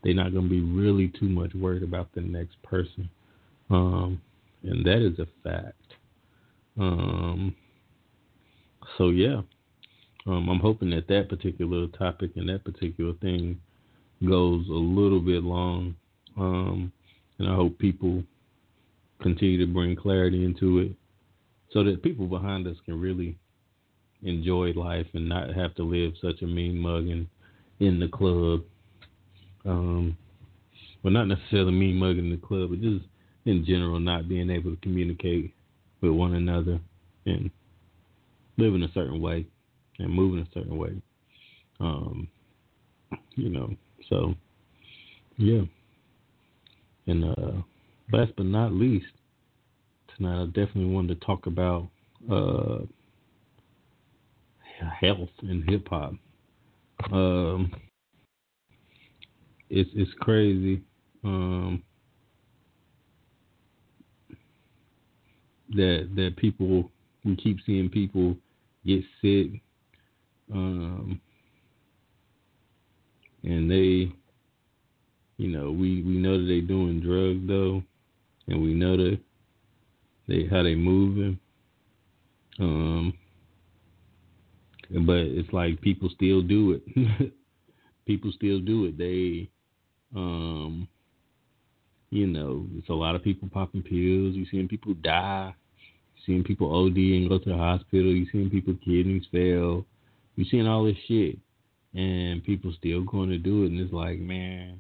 they're 0.04 0.14
not 0.14 0.32
going 0.32 0.46
to 0.46 0.50
be 0.50 0.62
really 0.62 1.12
too 1.20 1.28
much 1.28 1.54
worried 1.54 1.84
about 1.84 2.14
the 2.14 2.22
next 2.22 2.62
person. 2.64 3.10
Um, 3.70 4.22
and 4.64 4.86
that 4.86 5.06
is 5.06 5.20
a 5.20 5.28
fact. 5.44 5.74
Um, 6.78 7.56
so, 8.98 9.10
yeah, 9.10 9.42
um, 10.28 10.50
I'm 10.50 10.60
hoping 10.60 10.90
that 10.92 11.08
that 11.08 11.30
particular 11.30 11.88
topic 11.88 12.32
and 12.36 12.50
that 12.50 12.64
particular 12.64 13.14
thing 13.14 13.60
goes 14.28 14.68
a 14.70 14.74
little 14.74 15.20
bit 15.20 15.44
long. 15.44 15.96
Um, 16.38 16.92
and 17.40 17.48
I 17.48 17.56
hope 17.56 17.78
people 17.78 18.24
continue 19.22 19.66
to 19.66 19.72
bring 19.72 19.96
clarity 19.96 20.44
into 20.44 20.80
it 20.80 20.92
so 21.72 21.84
that 21.84 22.04
people 22.04 22.28
behind 22.28 22.68
us 22.68 22.78
can 22.86 23.00
really 23.00 23.38
enjoy 24.24 24.72
life 24.72 25.08
and 25.14 25.28
not 25.28 25.54
have 25.54 25.76
to 25.76 25.84
live 25.84 26.14
such 26.22 26.42
a 26.42 26.46
mean 26.46 26.78
mugging 26.78 27.28
in 27.80 28.00
the 28.00 28.08
club. 28.08 28.62
Um, 29.66 30.18
well, 31.04 31.14
not 31.14 31.28
necessarily 31.28 31.72
mean 31.72 31.98
mugging 31.98 32.26
in 32.26 32.32
the 32.32 32.38
club, 32.38 32.70
but 32.70 32.82
just 32.82 33.06
in 33.46 33.66
general, 33.66 34.00
not 34.00 34.28
being 34.28 34.50
able 34.50 34.72
to 34.72 34.82
communicate 34.82 35.54
with 36.10 36.18
one 36.18 36.36
another 36.36 36.80
and 37.26 37.50
live 38.58 38.76
in 38.76 38.84
a 38.84 38.92
certain 38.94 39.22
way 39.22 39.46
and 40.00 40.14
move 40.14 40.36
in 40.36 40.44
a 40.44 40.48
certain 40.54 40.78
way. 40.78 41.02
Um, 41.80 42.28
you 43.36 43.50
know, 43.50 43.76
so 44.10 44.34
yeah. 45.38 45.62
And 47.08 47.26
uh, 47.26 47.62
last 48.12 48.34
but 48.38 48.46
not 48.46 48.72
least, 48.72 49.06
tonight 50.16 50.42
I 50.42 50.46
definitely 50.46 50.86
wanted 50.86 51.20
to 51.20 51.26
talk 51.26 51.46
about 51.46 51.90
uh, 52.32 52.80
health 55.00 55.30
in 55.44 55.64
hip 55.68 55.88
hop. 55.90 56.14
Um, 57.12 57.74
it's 59.70 59.90
it's 59.94 60.12
crazy. 60.20 60.82
Um, 61.24 61.84
that 65.72 66.10
that 66.16 66.36
people 66.38 66.92
we 67.24 67.36
keep 67.36 67.58
seeing 67.66 67.90
people 67.90 68.36
get 68.86 69.04
sick, 69.22 69.62
um, 70.54 71.20
and 73.44 73.70
they, 73.70 74.12
you 75.38 75.48
know, 75.50 75.72
we 75.72 76.04
we 76.04 76.18
know 76.18 76.38
that 76.38 76.46
they 76.46 76.62
doing 76.62 77.02
drugs 77.02 77.48
though, 77.48 77.84
and 78.48 78.62
we 78.62 78.74
know 78.74 78.96
that 78.98 79.20
they 80.28 80.46
how 80.50 80.64
they 80.64 80.76
moving. 80.76 81.40
Um, 82.60 83.14
but 84.90 85.18
it's 85.18 85.52
like 85.52 85.82
people 85.82 86.10
still 86.14 86.42
do 86.42 86.80
it. 86.80 87.34
people 88.06 88.32
still 88.36 88.60
do 88.60 88.86
it. 88.86 88.98
They, 88.98 89.50
um, 90.16 90.88
you 92.16 92.28
know, 92.28 92.66
it's 92.78 92.90
a 92.90 92.94
lot 92.94 93.16
of 93.16 93.24
people 93.24 93.50
popping 93.52 93.84
pills. 93.84 94.36
You 94.36 94.46
seeing 94.50 94.68
people 94.68 94.94
die. 94.94 95.54
You 96.16 96.22
seeing 96.26 96.44
people 96.44 96.74
OD 96.74 96.96
and 96.96 97.30
go 97.30 97.38
to 97.38 97.50
the 97.50 97.58
hospital. 97.58 98.12
You 98.12 98.26
seeing 98.32 98.50
people 98.50 98.76
kidneys 98.86 99.26
fail. 99.32 99.86
You 100.36 100.46
seeing 100.46 100.68
all 100.68 100.86
this 100.86 100.98
shit, 101.08 101.38
and 101.94 102.44
people 102.44 102.74
still 102.78 103.04
going 103.04 103.30
to 103.30 103.38
do 103.38 103.64
it. 103.64 103.72
And 103.72 103.80
it's 103.80 103.94
like, 103.94 104.20
man, 104.20 104.80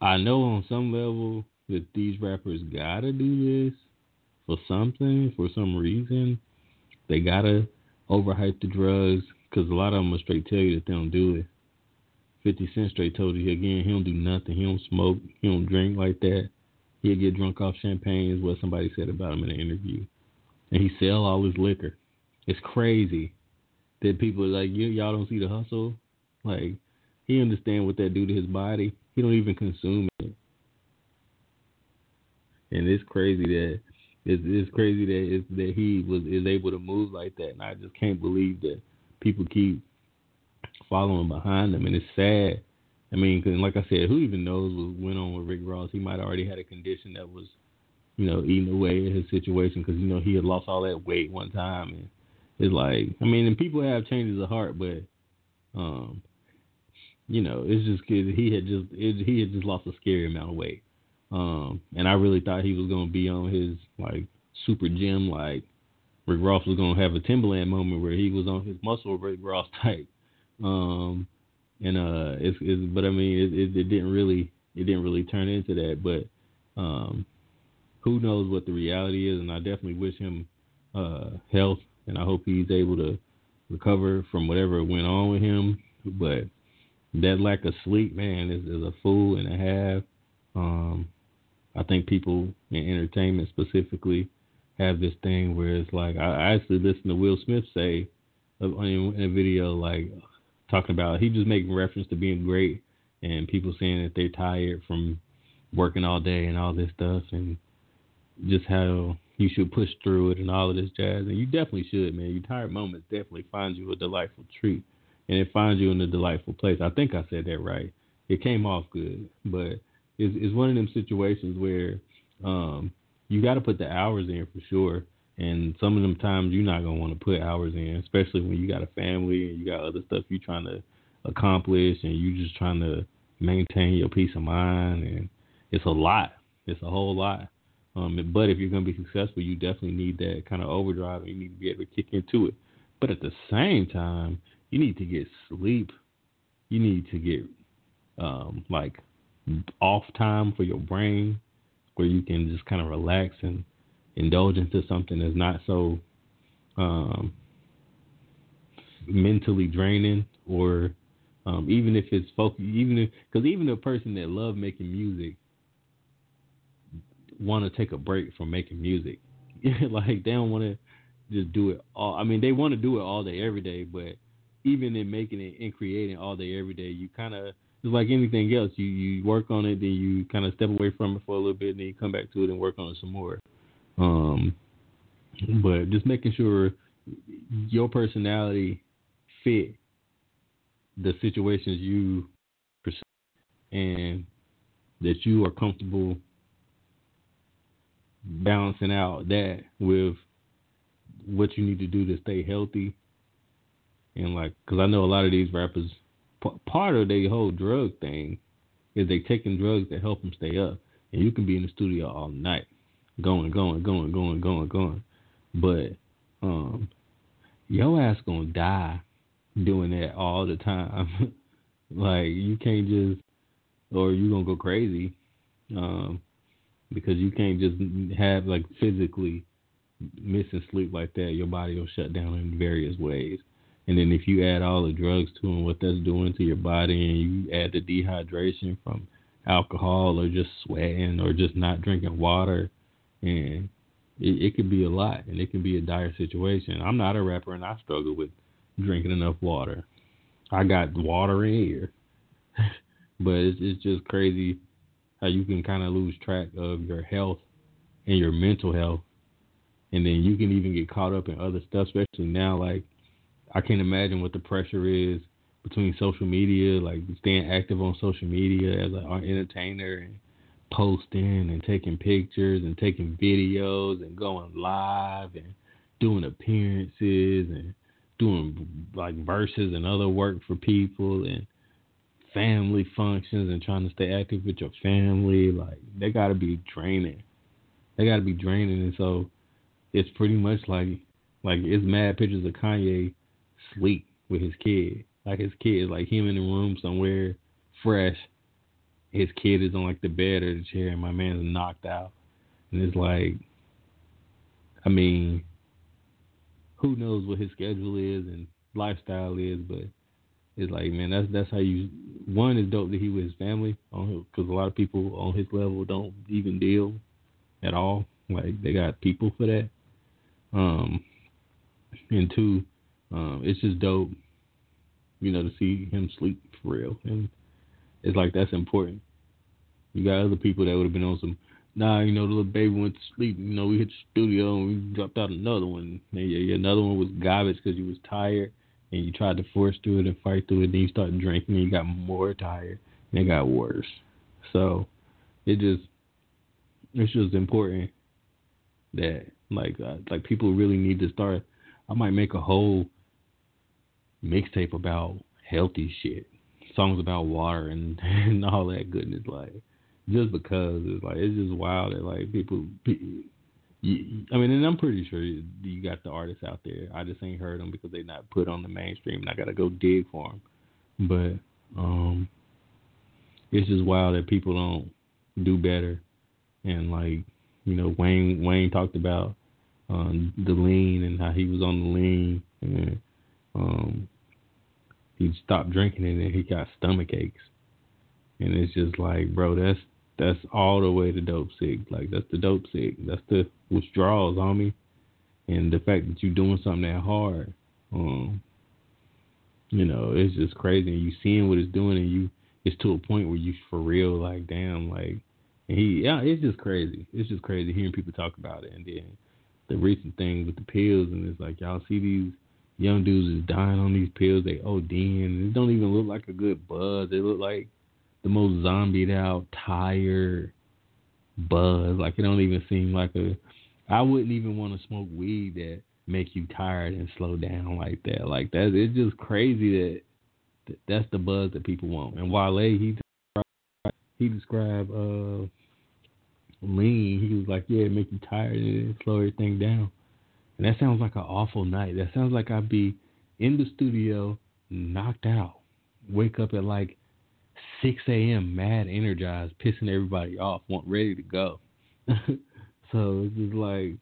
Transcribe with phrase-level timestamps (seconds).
[0.00, 3.78] I know on some level that these rappers gotta do this
[4.46, 6.40] for something, for some reason.
[7.08, 7.66] They gotta
[8.08, 11.10] overhype the drugs because a lot of them will straight tell you that they don't
[11.10, 11.46] do it.
[12.48, 14.56] 50 Cent straight told you again, he don't do nothing.
[14.56, 15.18] He don't smoke.
[15.42, 16.48] He don't drink like that.
[17.02, 20.06] He'll get drunk off champagne, is what somebody said about him in an interview.
[20.72, 21.98] And he sell all his liquor.
[22.46, 23.34] It's crazy
[24.00, 25.94] that people are like, y'all don't see the hustle.
[26.42, 26.76] Like,
[27.26, 28.94] he understand what that do to his body.
[29.14, 30.32] He don't even consume it.
[32.70, 33.80] And it's crazy that
[34.24, 37.50] it's, it's crazy that it's, that he was is able to move like that.
[37.50, 38.80] And I just can't believe that
[39.20, 39.82] people keep
[40.88, 41.86] following behind him.
[41.86, 42.62] And it's sad.
[43.12, 45.90] I mean, cause like I said, who even knows what went on with Rick Ross?
[45.92, 47.46] He might already had a condition that was,
[48.16, 51.06] you know, eating away at his situation because you know he had lost all that
[51.06, 52.08] weight one time, and
[52.58, 55.02] it's like, I mean, and people have changes of heart, but,
[55.74, 56.22] um,
[57.28, 60.26] you know, it's just cause he had just it, he had just lost a scary
[60.26, 60.82] amount of weight,
[61.32, 64.26] um, and I really thought he was gonna be on his like
[64.66, 65.62] super gym like
[66.26, 69.38] Rick Ross was gonna have a Timbaland moment where he was on his muscle Rick
[69.42, 70.06] Ross type.
[70.62, 71.26] Um,
[71.80, 75.24] and uh, it's, it's but I mean it, it, it, didn't really it didn't really
[75.24, 76.02] turn into that.
[76.02, 77.24] But um,
[78.00, 79.40] who knows what the reality is?
[79.40, 80.48] And I definitely wish him
[80.94, 83.18] uh, health, and I hope he's able to
[83.70, 85.78] recover from whatever went on with him.
[86.04, 86.44] But
[87.14, 90.02] that lack of sleep, man, is, is a fool and a half.
[90.54, 91.08] Um,
[91.76, 94.28] I think people in entertainment specifically
[94.78, 98.08] have this thing where it's like I, I actually listened to Will Smith say
[98.60, 100.10] in a video like
[100.70, 102.82] talking about he just making reference to being great
[103.22, 105.20] and people saying that they're tired from
[105.74, 107.56] working all day and all this stuff and
[108.46, 111.26] just how you should push through it and all of this jazz.
[111.26, 112.30] And you definitely should man.
[112.30, 114.82] Your tired moments definitely find you a delightful treat
[115.28, 116.78] and it finds you in a delightful place.
[116.80, 117.92] I think i said that right.
[118.28, 119.80] It came off good but
[120.18, 122.00] it's, it's one of them situations where
[122.44, 122.92] um,
[123.28, 125.04] you got to put the hours in for sure
[125.38, 128.56] and some of them times you're not gonna want to put hours in, especially when
[128.56, 130.82] you got a family and you got other stuff you're trying to
[131.24, 133.06] accomplish, and you're just trying to
[133.40, 135.04] maintain your peace of mind.
[135.04, 135.28] And
[135.70, 136.32] it's a lot.
[136.66, 137.48] It's a whole lot.
[137.94, 141.22] Um, but if you're gonna be successful, you definitely need that kind of overdrive.
[141.22, 142.54] And you need to be able to kick into it.
[143.00, 145.92] But at the same time, you need to get sleep.
[146.68, 147.44] You need to get
[148.18, 148.98] um, like
[149.80, 151.40] off time for your brain,
[151.94, 153.64] where you can just kind of relax and
[154.18, 155.98] indulge into something that's not so
[156.76, 157.32] um,
[159.06, 160.90] mentally draining or
[161.46, 165.36] um, even if it's focused, even if because even a person that love making music
[167.40, 169.18] want to take a break from making music,
[169.90, 170.76] like they don't want to
[171.32, 172.14] just do it all.
[172.16, 174.16] I mean, they want to do it all day, every day, but
[174.64, 177.46] even in making it and creating all day, every day, you kind of
[177.84, 178.72] it's like anything else.
[178.74, 181.38] You you work on it, then you kind of step away from it for a
[181.38, 183.38] little bit, and then you come back to it and work on it some more.
[183.98, 184.54] Um,
[185.62, 186.70] but just making sure
[187.68, 188.82] your personality
[189.44, 189.74] fit
[190.96, 192.28] the situations you
[192.82, 193.00] pursue
[193.72, 194.24] and
[195.00, 196.16] that you are comfortable
[198.24, 200.14] balancing out that with
[201.26, 202.94] what you need to do to stay healthy.
[204.16, 205.88] And like because i know a lot of these rappers
[206.42, 208.38] p- part of their whole drug thing
[208.96, 210.78] is they taking drugs to help them stay up.
[211.12, 212.66] And you can be in the studio all night
[213.20, 215.02] going, going, going, going, going, going.
[215.54, 215.92] But
[216.42, 216.88] um,
[217.68, 219.00] your ass gonna die
[219.64, 221.34] doing that all the time.
[221.90, 223.20] like you can't just,
[223.94, 225.12] or you gonna go crazy,
[225.76, 226.20] um,
[226.92, 227.76] because you can't just
[228.18, 229.44] have like physically
[230.20, 231.32] missing sleep like that.
[231.32, 233.38] Your body will shut down in various ways.
[233.86, 236.56] And then if you add all the drugs to and what that's doing to your
[236.56, 239.08] body, and you add the dehydration from
[239.46, 242.70] alcohol or just sweating or just not drinking water,
[243.22, 243.68] and
[244.20, 246.80] it, it could be a lot, and it can be a dire situation.
[246.82, 248.30] I'm not a rapper, and I struggle with
[248.80, 249.84] drinking enough water.
[250.50, 251.92] I got water in here,
[253.20, 254.58] but it's it's just crazy
[255.20, 257.38] how you can kind of lose track of your health
[258.06, 259.00] and your mental health,
[259.92, 262.56] and then you can even get caught up in other stuff, especially now.
[262.56, 262.84] Like
[263.54, 265.20] I can't imagine what the pressure is
[265.62, 270.18] between social media, like staying active on social media as an entertainer and
[270.70, 275.54] posting and taking pictures and taking videos and going live and
[276.00, 277.74] doing appearances and
[278.18, 281.46] doing like verses and other work for people and
[282.34, 285.50] family functions and trying to stay active with your family.
[285.52, 287.22] Like they got to be draining.
[287.96, 288.82] They got to be draining.
[288.82, 289.30] And so
[289.92, 290.88] it's pretty much like
[291.44, 293.14] like it's mad pictures of Kanye
[293.74, 295.04] sleep with his kid.
[295.24, 297.36] Like his kid like him in the room somewhere
[297.82, 298.16] fresh
[299.10, 302.10] his kid is on like the bed or the chair and my man's knocked out.
[302.72, 303.34] And it's like
[304.84, 305.44] I mean,
[306.76, 309.84] who knows what his schedule is and lifestyle is, but
[310.56, 311.88] it's like, man, that's that's how you.
[312.26, 315.46] One is dope that he with his family because a lot of people on his
[315.52, 316.92] level don't even deal
[317.62, 318.04] at all.
[318.28, 319.68] Like they got people for that.
[320.52, 321.04] Um,
[322.10, 322.64] and two,
[323.12, 324.10] um, it's just dope,
[325.20, 327.28] you know, to see him sleep for real, and
[328.02, 329.00] it's like that's important.
[329.94, 331.36] You got other people that would have been on some.
[331.74, 333.38] Nah, you know, the little baby went to sleep.
[333.38, 336.00] You know, we hit the studio and we dropped out another one.
[336.12, 338.52] And yeah, another one was garbage because you was tired
[338.90, 340.72] and you tried to force through it and fight through it.
[340.72, 342.78] Then you started drinking and you got more tired
[343.12, 343.86] and it got worse.
[344.52, 344.86] So
[345.46, 345.82] it just
[346.94, 347.90] it's just important
[348.94, 351.42] that like uh, like people really need to start.
[351.88, 352.86] I might make a whole
[354.24, 355.16] mixtape about
[355.48, 356.26] healthy shit,
[356.78, 359.22] songs about water and and all that goodness.
[359.26, 359.52] Like
[360.08, 362.64] just because it's like it's just wild that like people.
[363.80, 366.88] You, I mean, and I'm pretty sure you got the artists out there.
[366.92, 369.52] I just ain't heard them because they not put on the mainstream, and I gotta
[369.52, 370.40] go dig for them.
[370.98, 372.28] But um,
[373.52, 374.90] it's just wild that people don't
[375.44, 376.00] do better,
[376.64, 377.20] and like
[377.64, 379.34] you know, Wayne Wayne talked about
[379.90, 383.00] um, the lean and how he was on the lean, and
[383.54, 384.08] um,
[385.18, 387.42] he stopped drinking it and he got stomach aches,
[388.40, 389.78] and it's just like, bro, that's
[390.18, 391.80] that's all the way to dope sick.
[391.90, 392.94] Like that's the dope sick.
[393.06, 394.72] That's the withdrawals on me,
[395.48, 397.52] and the fact that you're doing something that hard,
[397.92, 398.40] um,
[399.70, 400.92] you know, it's just crazy.
[400.92, 402.30] And you seeing what it's doing, and you
[402.64, 405.18] it's to a point where you for real like, damn, like
[405.68, 407.06] he, yeah, it's just crazy.
[407.12, 408.72] It's just crazy hearing people talk about it.
[408.72, 409.16] And then
[409.68, 412.32] the recent thing with the pills, and it's like y'all see these
[412.78, 414.44] young dudes is dying on these pills.
[414.44, 417.10] They ODing, and it don't even look like a good buzz.
[417.10, 417.68] They look like
[418.22, 420.52] the most zombied out, tired
[421.36, 421.96] buzz.
[421.98, 423.36] Like it don't even seem like a.
[423.90, 428.02] I wouldn't even want to smoke weed that make you tired and slow down like
[428.04, 428.26] that.
[428.26, 430.02] Like that, it's just crazy
[430.66, 432.18] that that's the buzz that people want.
[432.18, 432.96] And Wale, he
[434.18, 435.46] he described uh
[436.60, 439.90] lean, he was like, yeah, it make you tired and slow everything down.
[440.58, 441.96] And that sounds like an awful night.
[441.96, 442.96] That sounds like I'd be
[443.38, 444.38] in the studio,
[444.70, 445.60] knocked out,
[446.10, 446.98] wake up at like
[447.82, 451.60] 6 a.m., mad, energized, pissing everybody off, want ready to go.
[452.08, 453.94] so it's just like,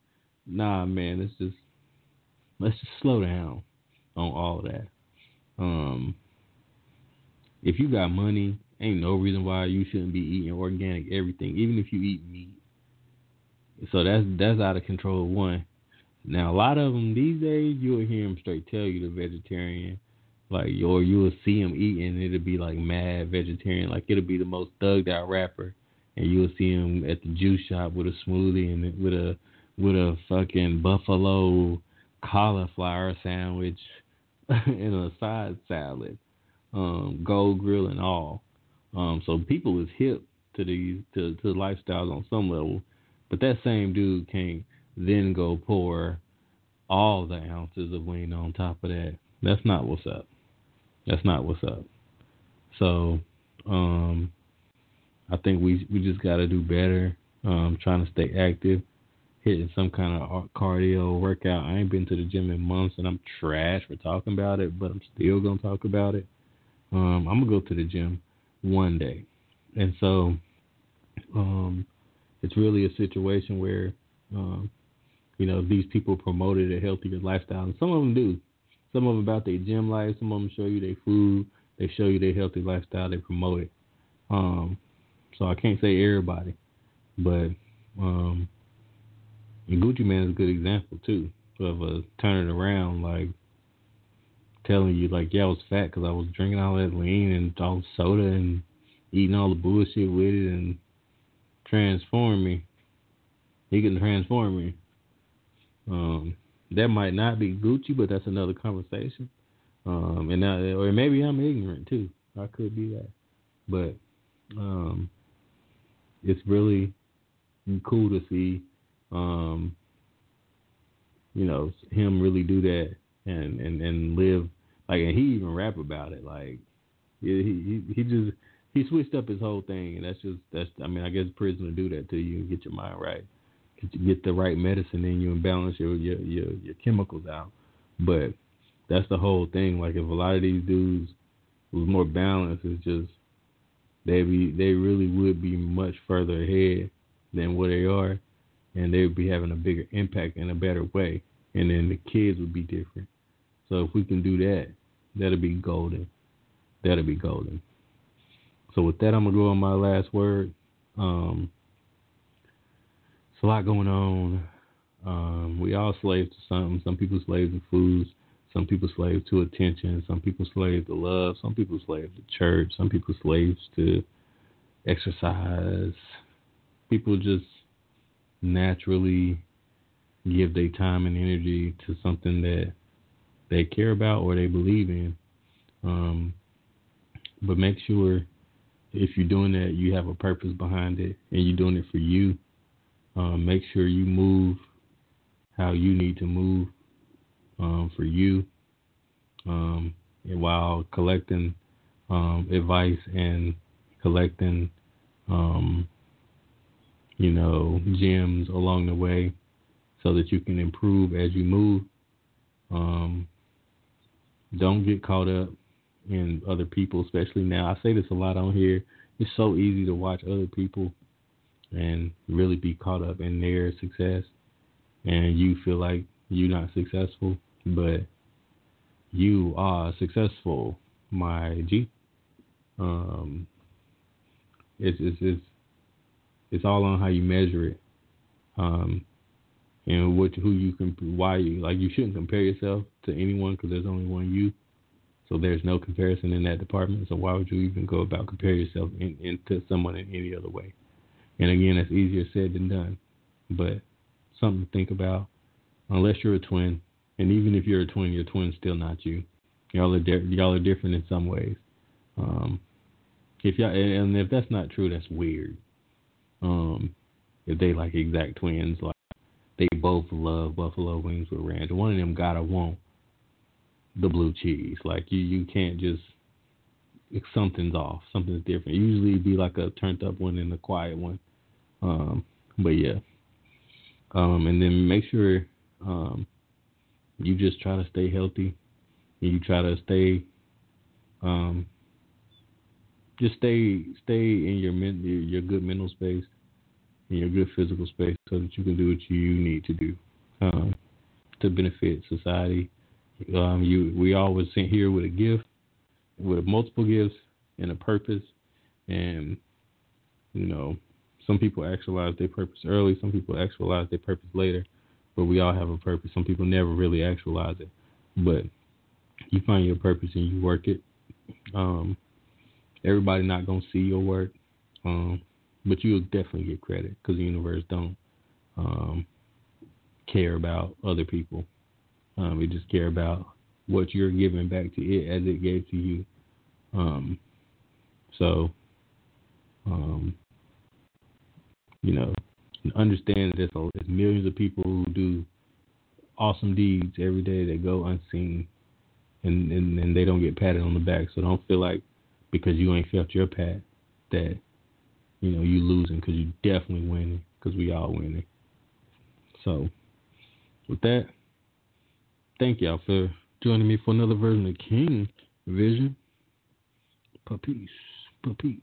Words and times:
nah, 0.46 0.86
man, 0.86 1.20
it's 1.20 1.34
just 1.38 1.56
let's 2.58 2.78
just 2.80 2.92
slow 3.02 3.20
down 3.20 3.62
on 4.16 4.32
all 4.32 4.58
of 4.60 4.64
that. 4.64 4.86
Um, 5.58 6.14
if 7.62 7.78
you 7.78 7.88
got 7.88 8.08
money, 8.08 8.58
ain't 8.80 9.00
no 9.00 9.14
reason 9.14 9.44
why 9.44 9.66
you 9.66 9.84
shouldn't 9.90 10.12
be 10.12 10.20
eating 10.20 10.52
organic 10.52 11.12
everything, 11.12 11.56
even 11.58 11.78
if 11.78 11.92
you 11.92 12.00
eat 12.00 12.22
meat. 12.30 12.48
So 13.92 14.04
that's 14.04 14.24
that's 14.38 14.60
out 14.60 14.76
of 14.76 14.84
control. 14.84 15.26
One. 15.26 15.66
Now 16.26 16.50
a 16.50 16.56
lot 16.56 16.78
of 16.78 16.92
them 16.92 17.14
these 17.14 17.40
days 17.40 17.76
you'll 17.80 18.06
hear 18.06 18.24
them 18.24 18.36
straight 18.40 18.66
tell 18.68 18.80
you 18.80 19.08
the 19.08 19.14
vegetarian, 19.14 19.98
like 20.50 20.66
or 20.84 21.02
you'll 21.02 21.32
see 21.44 21.62
them 21.62 21.74
eating 21.74 22.20
it'll 22.20 22.38
be 22.38 22.58
like 22.58 22.76
mad 22.76 23.30
vegetarian, 23.30 23.90
like 23.90 24.04
it'll 24.08 24.24
be 24.24 24.38
the 24.38 24.44
most 24.44 24.70
thugged 24.80 25.08
out 25.08 25.28
rapper, 25.28 25.74
and 26.16 26.26
you'll 26.30 26.50
see 26.58 26.72
him 26.72 27.08
at 27.08 27.22
the 27.22 27.28
juice 27.28 27.60
shop 27.68 27.92
with 27.92 28.08
a 28.08 28.14
smoothie 28.26 28.72
and 28.72 29.02
with 29.02 29.12
a 29.12 29.36
with 29.78 29.94
a 29.94 30.16
fucking 30.28 30.82
buffalo 30.82 31.80
cauliflower 32.24 33.14
sandwich 33.22 33.78
and 34.48 34.94
a 34.94 35.12
side 35.20 35.56
salad, 35.68 36.18
um, 36.72 37.20
gold 37.22 37.58
grill 37.58 37.88
and 37.88 38.00
all. 38.00 38.42
Um, 38.96 39.22
so 39.26 39.38
people 39.38 39.80
is 39.82 39.88
hip 39.96 40.22
to 40.56 40.64
these 40.64 41.02
to 41.14 41.34
to 41.36 41.54
lifestyles 41.54 42.10
on 42.10 42.24
some 42.30 42.50
level, 42.50 42.82
but 43.30 43.38
that 43.40 43.58
same 43.62 43.92
dude 43.92 44.30
can't 44.30 44.64
then 44.96 45.32
go 45.32 45.56
pour 45.66 46.18
all 46.88 47.26
the 47.26 47.36
ounces 47.36 47.92
of 47.92 48.06
lean 48.06 48.32
on 48.32 48.52
top 48.52 48.82
of 48.82 48.90
that. 48.90 49.16
That's 49.42 49.64
not 49.64 49.86
what's 49.86 50.06
up. 50.06 50.26
That's 51.06 51.24
not 51.24 51.44
what's 51.44 51.62
up. 51.62 51.84
So, 52.78 53.18
um, 53.68 54.32
I 55.30 55.36
think 55.36 55.62
we 55.62 55.86
we 55.92 56.00
just 56.00 56.22
got 56.22 56.36
to 56.36 56.46
do 56.46 56.62
better. 56.62 57.16
Um, 57.44 57.78
trying 57.80 58.04
to 58.04 58.10
stay 58.10 58.32
active, 58.38 58.82
hitting 59.42 59.70
some 59.74 59.90
kind 59.90 60.20
of 60.20 60.48
cardio 60.56 61.20
workout. 61.20 61.64
I 61.64 61.76
ain't 61.76 61.90
been 61.90 62.06
to 62.06 62.16
the 62.16 62.24
gym 62.24 62.50
in 62.50 62.60
months, 62.60 62.96
and 62.98 63.06
I'm 63.06 63.20
trash 63.38 63.82
for 63.86 63.96
talking 63.96 64.32
about 64.32 64.58
it, 64.58 64.78
but 64.78 64.90
I'm 64.90 65.00
still 65.14 65.40
gonna 65.40 65.58
talk 65.58 65.84
about 65.84 66.14
it. 66.16 66.26
Um, 66.92 67.28
I'm 67.28 67.40
gonna 67.40 67.46
go 67.46 67.60
to 67.60 67.74
the 67.74 67.84
gym 67.84 68.20
one 68.62 68.98
day. 68.98 69.24
And 69.76 69.94
so 70.00 70.36
um, 71.34 71.86
it's 72.42 72.56
really 72.56 72.86
a 72.86 72.94
situation 72.96 73.58
where, 73.58 73.92
um, 74.34 74.70
you 75.38 75.46
know, 75.46 75.62
these 75.62 75.84
people 75.92 76.16
promoted 76.16 76.72
a 76.72 76.80
healthier 76.80 77.18
lifestyle. 77.18 77.64
And 77.64 77.74
some 77.78 77.92
of 77.92 78.00
them 78.00 78.14
do. 78.14 78.38
Some 78.92 79.06
of 79.06 79.16
them 79.16 79.22
about 79.22 79.44
their 79.44 79.58
gym 79.58 79.90
life. 79.90 80.16
Some 80.18 80.32
of 80.32 80.40
them 80.40 80.50
show 80.56 80.64
you 80.64 80.80
their 80.80 80.96
food. 81.04 81.46
They 81.78 81.90
show 81.96 82.04
you 82.04 82.18
their 82.18 82.34
healthy 82.34 82.62
lifestyle. 82.62 83.10
They 83.10 83.18
promote 83.18 83.62
it. 83.62 83.70
Um, 84.30 84.78
so 85.38 85.46
I 85.46 85.54
can't 85.54 85.80
say 85.80 86.02
everybody, 86.02 86.54
but 87.18 87.50
um, 88.00 88.48
Gucci 89.68 90.00
Mane 90.00 90.24
is 90.24 90.30
a 90.30 90.32
good 90.32 90.48
example 90.48 90.98
too 91.04 91.30
of 91.60 91.80
a 91.82 92.02
turning 92.20 92.50
around, 92.50 93.02
like 93.02 93.28
telling 94.66 94.94
you 94.94 95.08
like, 95.08 95.32
yeah, 95.32 95.42
I 95.42 95.46
was 95.46 95.58
fat 95.70 95.86
because 95.86 96.04
I 96.04 96.10
was 96.10 96.26
drinking 96.34 96.58
all 96.58 96.76
that 96.76 96.94
lean 96.94 97.32
and 97.32 97.54
all 97.60 97.76
the 97.76 97.84
soda 97.96 98.22
and 98.22 98.62
eating 99.12 99.34
all 99.34 99.50
the 99.50 99.54
bullshit 99.54 100.10
with 100.10 100.26
it 100.26 100.48
and 100.48 100.76
transform 101.66 102.44
me. 102.44 102.64
He 103.70 103.82
can 103.82 103.98
transform 103.98 104.56
me. 104.56 104.74
Um, 105.90 106.36
that 106.72 106.88
might 106.88 107.14
not 107.14 107.38
be 107.38 107.54
Gucci, 107.54 107.96
but 107.96 108.08
that's 108.08 108.26
another 108.26 108.52
conversation. 108.52 109.28
Um, 109.84 110.30
and 110.30 110.40
now, 110.40 110.56
or 110.56 110.90
maybe 110.92 111.22
I'm 111.22 111.38
ignorant 111.38 111.86
too. 111.88 112.08
I 112.38 112.46
could 112.48 112.74
be 112.74 112.88
that, 112.90 113.08
but 113.68 113.94
um, 114.58 115.08
it's 116.24 116.40
really 116.46 116.92
cool 117.84 118.10
to 118.10 118.20
see, 118.28 118.62
um, 119.12 119.74
you 121.34 121.44
know, 121.44 121.72
him 121.92 122.20
really 122.20 122.42
do 122.42 122.60
that 122.62 122.96
and 123.26 123.60
and 123.60 123.80
and 123.80 124.16
live 124.16 124.48
like, 124.88 125.00
and 125.00 125.16
he 125.16 125.34
even 125.34 125.52
rap 125.52 125.78
about 125.78 126.12
it. 126.12 126.24
Like, 126.24 126.58
he 127.20 127.82
he 127.86 127.94
he 127.94 128.02
just 128.04 128.36
he 128.74 128.86
switched 128.88 129.14
up 129.14 129.28
his 129.28 129.40
whole 129.40 129.62
thing, 129.62 129.96
and 129.96 130.04
that's 130.04 130.20
just 130.20 130.38
that's. 130.52 130.70
I 130.82 130.86
mean, 130.86 131.04
I 131.04 131.10
guess 131.10 131.26
prison 131.36 131.64
will 131.64 131.72
do 131.72 131.88
that 131.90 132.08
to 132.10 132.16
you 132.16 132.38
and 132.38 132.50
get 132.50 132.64
your 132.64 132.74
mind 132.74 133.00
right, 133.00 133.24
get 133.92 134.22
the 134.24 134.32
right 134.32 134.56
medicine 134.56 135.04
in 135.04 135.20
you 135.20 135.32
and 135.32 135.42
balance 135.42 135.76
your 135.78 135.94
your 135.94 136.18
your, 136.18 136.52
your 136.62 136.74
chemicals 136.84 137.26
out. 137.26 137.50
But 138.00 138.34
that's 138.88 139.08
the 139.08 139.18
whole 139.18 139.46
thing. 139.52 139.80
Like, 139.80 139.96
if 139.96 140.08
a 140.08 140.14
lot 140.14 140.36
of 140.36 140.42
these 140.42 140.62
dudes 140.64 141.10
was 141.72 141.88
more 141.88 142.04
balanced, 142.04 142.64
it's 142.64 142.84
just 142.84 143.12
they 144.04 144.22
be 144.22 144.52
they 144.52 144.72
really 144.72 145.08
would 145.08 145.42
be 145.42 145.56
much 145.56 145.94
further 146.06 146.42
ahead 146.42 146.90
than 147.34 147.56
where 147.56 147.70
they 147.70 147.84
are, 147.84 148.20
and 148.74 148.92
they 148.94 149.02
would 149.02 149.16
be 149.16 149.28
having 149.28 149.52
a 149.52 149.56
bigger 149.56 149.84
impact 149.92 150.36
in 150.36 150.50
a 150.50 150.54
better 150.54 150.84
way. 150.94 151.22
And 151.54 151.70
then 151.70 151.88
the 151.88 151.96
kids 152.10 152.38
would 152.38 152.52
be 152.52 152.62
different 152.62 153.08
So 153.68 153.80
if 153.84 153.94
we 153.94 154.04
can 154.04 154.22
do 154.22 154.36
that, 154.38 154.68
that'll 155.14 155.38
be 155.38 155.54
golden. 155.54 156.06
That'll 156.84 157.02
be 157.02 157.16
golden. 157.16 157.62
So 158.74 158.82
with 158.82 158.98
that, 158.98 159.14
I'm 159.14 159.24
gonna 159.24 159.36
go 159.36 159.48
on 159.48 159.58
my 159.58 159.72
last 159.72 160.12
word. 160.12 160.52
Um, 160.98 161.50
a 163.46 163.48
lot 163.48 163.64
going 163.64 163.86
on. 163.86 164.48
Um, 165.06 165.60
we 165.60 165.74
all 165.74 165.94
slaves 166.02 166.30
to 166.30 166.36
something. 166.48 166.82
Some 166.82 166.96
people 166.96 167.20
slaves 167.26 167.52
to 167.52 167.60
foods. 167.70 168.10
Some 168.52 168.66
people 168.66 168.88
slaves 168.96 169.24
to 169.30 169.42
attention. 169.42 170.02
Some 170.08 170.20
people 170.20 170.46
slaves 170.52 170.86
to 170.88 170.94
love. 170.96 171.36
Some 171.40 171.54
people 171.54 171.78
slaves 171.86 172.10
to 172.16 172.38
church. 172.38 172.72
Some 172.76 172.88
people 172.88 173.14
slaves 173.22 173.58
to 173.76 174.02
exercise. 174.88 175.94
People 176.90 177.16
just 177.16 177.44
naturally 178.42 179.38
give 180.24 180.52
their 180.52 180.68
time 180.70 181.06
and 181.06 181.16
energy 181.16 181.72
to 181.86 181.94
something 182.02 182.42
that 182.42 182.72
they 183.48 183.62
care 183.62 183.92
about 183.92 184.22
or 184.22 184.34
they 184.34 184.48
believe 184.48 184.90
in. 184.90 185.16
Um, 185.84 186.34
but 187.42 187.58
make 187.58 187.76
sure 187.86 188.22
if 188.92 189.16
you're 189.16 189.28
doing 189.28 189.52
that, 189.52 189.74
you 189.74 189.94
have 189.94 190.08
a 190.08 190.14
purpose 190.14 190.52
behind 190.52 190.98
it 190.98 191.14
and 191.30 191.46
you're 191.46 191.56
doing 191.56 191.76
it 191.76 191.84
for 191.92 191.98
you. 191.98 192.36
Um, 193.16 193.46
make 193.46 193.62
sure 193.72 193.86
you 193.86 194.04
move 194.04 194.58
how 195.56 195.72
you 195.72 195.94
need 195.94 196.18
to 196.18 196.26
move 196.26 196.68
um, 197.58 197.90
for 197.96 198.04
you 198.04 198.44
um, 199.46 199.94
while 200.24 200.84
collecting 200.92 201.54
um, 202.10 202.46
advice 202.52 202.98
and 203.14 203.54
collecting, 204.02 204.70
um, 205.28 205.88
you 207.16 207.30
know, 207.30 207.80
gems 207.98 208.48
along 208.48 208.86
the 208.86 208.94
way 208.94 209.32
so 210.02 210.12
that 210.14 210.30
you 210.30 210.40
can 210.40 210.58
improve 210.58 211.14
as 211.14 211.32
you 211.32 211.44
move. 211.44 211.82
Um, 212.70 213.26
don't 214.58 214.84
get 214.84 215.02
caught 215.02 215.28
up 215.28 215.48
in 216.08 216.42
other 216.48 216.64
people, 216.64 217.02
especially 217.02 217.42
now. 217.42 217.66
I 217.66 217.82
say 217.82 217.92
this 217.92 218.04
a 218.10 218.14
lot 218.14 218.36
on 218.36 218.52
here. 218.52 218.84
It's 219.18 219.30
so 219.36 219.56
easy 219.56 219.86
to 219.86 219.94
watch 219.94 220.22
other 220.24 220.46
people 220.46 220.92
and 221.76 222.10
really 222.28 222.56
be 222.56 222.74
caught 222.74 223.02
up 223.02 223.20
in 223.20 223.40
their 223.40 223.72
success, 223.78 224.24
and 225.04 225.38
you 225.38 225.56
feel 225.64 225.76
like 225.76 226.04
you're 226.28 226.48
not 226.48 226.70
successful, 226.74 227.36
but 227.66 228.00
you 229.12 229.54
are 229.56 229.92
successful, 229.98 230.78
my 231.10 231.62
G. 231.66 231.88
Um, 232.78 233.46
it's 234.78 234.98
it's 235.00 235.16
it's 235.20 235.40
it's 236.50 236.64
all 236.64 236.84
on 236.84 237.00
how 237.00 237.06
you 237.06 237.22
measure 237.22 237.68
it, 237.68 237.80
um, 238.58 239.04
and 239.86 240.18
what 240.18 240.34
who 240.34 240.50
you 240.52 240.72
can 240.72 240.96
why 241.00 241.36
you 241.36 241.60
like 241.60 241.78
you 241.78 241.90
shouldn't 241.94 242.14
compare 242.14 242.40
yourself 242.40 242.84
to 243.04 243.12
anyone 243.12 243.52
because 243.52 243.70
there's 243.70 243.86
only 243.86 244.06
one 244.06 244.32
you. 244.32 244.52
So 245.28 245.38
there's 245.38 245.64
no 245.64 245.78
comparison 245.78 246.32
in 246.32 246.44
that 246.44 246.60
department. 246.60 247.08
So 247.08 247.16
why 247.16 247.32
would 247.32 247.50
you 247.50 247.60
even 247.62 247.84
go 247.84 248.00
about 248.02 248.28
compare 248.28 248.52
yourself 248.52 248.90
in, 249.00 249.16
into 249.20 249.60
someone 249.68 249.96
in 249.96 250.08
any 250.14 250.36
other 250.36 250.48
way? 250.48 250.72
And 251.38 251.50
again, 251.50 251.76
that's 251.76 251.90
easier 251.90 252.24
said 252.32 252.54
than 252.54 252.68
done, 252.68 252.98
but 253.50 253.80
something 254.40 254.64
to 254.64 254.72
think 254.72 254.90
about. 254.90 255.26
Unless 255.90 256.16
you're 256.24 256.34
a 256.34 256.40
twin, 256.40 256.80
and 257.18 257.30
even 257.30 257.54
if 257.54 257.66
you're 257.66 257.82
a 257.82 257.86
twin, 257.86 258.12
your 258.12 258.24
twin's 258.24 258.56
still 258.56 258.74
not 258.74 259.04
you. 259.04 259.22
Y'all 259.72 259.94
are 259.94 260.00
di- 260.00 260.26
y'all 260.30 260.54
are 260.54 260.58
different 260.58 260.94
in 260.94 261.04
some 261.08 261.26
ways. 261.26 261.56
Um, 262.16 262.60
if 263.44 263.58
y'all 263.58 263.70
and 263.70 264.16
if 264.16 264.30
that's 264.30 264.50
not 264.50 264.70
true, 264.70 264.88
that's 264.88 265.08
weird. 265.10 265.56
Um, 266.42 266.94
if 267.46 267.58
they 267.58 267.72
like 267.72 267.94
exact 267.94 268.36
twins, 268.36 268.78
like 268.80 268.94
they 269.58 269.68
both 269.76 270.06
love 270.10 270.56
buffalo 270.56 270.98
wings 270.98 271.28
with 271.30 271.40
ranch, 271.40 271.70
one 271.70 271.92
of 271.92 271.98
them 271.98 272.14
gotta 272.14 272.42
want 272.42 272.78
the 273.94 274.08
blue 274.08 274.32
cheese. 274.32 274.76
Like 274.84 275.10
you, 275.10 275.20
you 275.20 275.44
can't 275.44 275.78
just 275.78 276.02
something's 277.34 277.74
off, 277.74 278.02
something's 278.12 278.44
different. 278.44 278.78
Usually, 278.78 279.18
be 279.18 279.36
like 279.36 279.58
a 279.58 279.70
turned 279.70 280.02
up 280.02 280.20
one 280.20 280.38
and 280.38 280.52
a 280.52 280.58
quiet 280.58 280.96
one. 280.96 281.18
Um, 281.86 282.24
but 282.58 282.70
yeah. 282.70 282.98
Um, 284.12 284.46
and 284.46 284.60
then 284.60 284.86
make 284.86 285.04
sure 285.10 285.46
um, 285.86 286.26
you 287.18 287.34
just 287.34 287.60
try 287.60 287.76
to 287.76 287.88
stay 287.90 288.10
healthy. 288.10 288.54
And 289.20 289.32
you 289.32 289.40
try 289.40 289.62
to 289.62 289.76
stay, 289.84 290.22
um, 291.22 291.66
just 293.18 293.36
stay 293.36 293.82
stay 294.02 294.20
in 294.20 294.58
your 294.60 294.72
men, 294.72 295.00
your, 295.02 295.40
good 295.40 295.62
mental 295.62 295.88
space, 295.88 296.24
in 297.08 297.16
your 297.16 297.30
good 297.30 297.48
physical 297.56 297.86
space, 297.86 298.16
so 298.28 298.38
that 298.38 298.56
you 298.56 298.64
can 298.64 298.76
do 298.76 298.88
what 298.88 298.98
you 299.08 299.34
need 299.34 299.64
to 299.64 299.72
do 299.72 299.96
um, 300.42 300.74
to 301.40 301.48
benefit 301.48 302.02
society 302.10 302.70
um, 303.34 303.62
you, 303.62 303.94
we 303.96 304.14
always 304.14 304.46
sit 304.54 304.68
here 304.68 304.90
with 304.90 305.04
a 305.04 305.08
gift, 305.08 305.44
with 306.18 306.44
multiple 306.44 306.84
gifts 306.84 307.14
and 307.58 307.70
a 307.70 307.74
purpose, 307.74 308.22
and 308.88 309.36
you 310.34 310.46
know, 310.46 310.76
some 311.26 311.38
people 311.38 311.64
actualize 311.64 312.14
their 312.18 312.28
purpose 312.28 312.58
early, 312.66 312.96
some 313.00 313.12
people 313.12 313.40
actualize 313.40 313.88
their 313.90 313.98
purpose 313.98 314.28
later, 314.32 314.64
but 315.16 315.24
we 315.24 315.40
all 315.40 315.54
have 315.54 315.70
a 315.70 315.76
purpose. 315.78 316.10
Some 316.14 316.24
people 316.24 316.44
never 316.44 316.68
really 316.68 317.02
actualize 317.02 317.56
it, 317.58 317.68
but 318.16 318.44
you 319.30 319.40
find 319.46 319.64
your 319.64 319.76
purpose 319.76 320.10
and 320.14 320.28
you 320.28 320.40
work 320.40 320.68
it. 320.68 320.80
Um, 321.54 321.96
everybody 322.84 323.24
not 323.24 323.46
gonna 323.46 323.60
see 323.72 323.80
your 323.80 324.00
work, 324.00 324.30
um, 324.84 325.20
but 325.64 325.82
you'll 325.82 326.00
definitely 326.00 326.44
get 326.44 326.60
credit 326.60 326.96
because 327.02 327.16
the 327.16 327.24
universe 327.24 327.64
don't 327.68 327.96
um, 328.56 329.06
care 330.06 330.34
about 330.34 330.76
other 330.84 331.04
people. 331.04 331.44
Um, 332.18 332.38
we 332.38 332.46
just 332.46 332.68
care 332.70 332.86
about 332.86 333.26
what 333.66 333.94
you're 333.94 334.10
giving 334.10 334.48
back 334.48 334.74
to 334.74 334.82
it 334.82 335.10
as 335.10 335.26
it 335.26 335.42
gave 335.42 335.68
to 335.70 335.76
you. 335.76 336.04
Um, 336.72 337.18
so, 338.18 338.50
um, 339.66 340.14
you 341.86 341.92
know, 341.92 342.12
understand 342.74 343.32
that 343.32 343.36
there's, 343.54 343.70
there's 343.74 343.88
millions 343.88 344.26
of 344.26 344.34
people 344.34 344.64
who 344.64 344.84
do 344.92 345.24
awesome 346.18 346.52
deeds 346.52 346.92
every 346.98 347.22
day 347.22 347.46
that 347.46 347.62
go 347.62 347.84
unseen, 347.84 348.48
and, 349.22 349.52
and 349.52 349.78
and 349.78 349.96
they 349.96 350.04
don't 350.04 350.20
get 350.20 350.36
patted 350.36 350.62
on 350.62 350.74
the 350.74 350.80
back. 350.80 351.06
So 351.14 351.20
don't 351.20 351.46
feel 351.46 351.60
like 351.60 351.80
because 352.32 352.56
you 352.56 352.74
ain't 352.74 352.90
felt 352.90 353.14
your 353.14 353.28
pat 353.28 353.60
that 354.10 354.36
you 355.20 355.30
know 355.30 355.42
you 355.42 355.60
losing 355.60 355.96
because 355.96 356.14
you 356.14 356.32
definitely 356.42 356.88
winning 356.88 357.22
because 357.38 357.56
we 357.56 357.70
all 357.70 357.92
winning. 357.92 358.24
So 359.44 359.68
with 360.68 360.80
that, 360.80 361.06
thank 362.40 362.60
y'all 362.60 362.80
for 362.84 363.08
joining 363.44 363.68
me 363.68 363.78
for 363.84 363.92
another 363.92 364.16
version 364.16 364.44
of 364.48 364.58
King 364.58 365.08
Vision. 365.46 365.94
Peace. 367.42 367.68
Peace. 368.40 368.60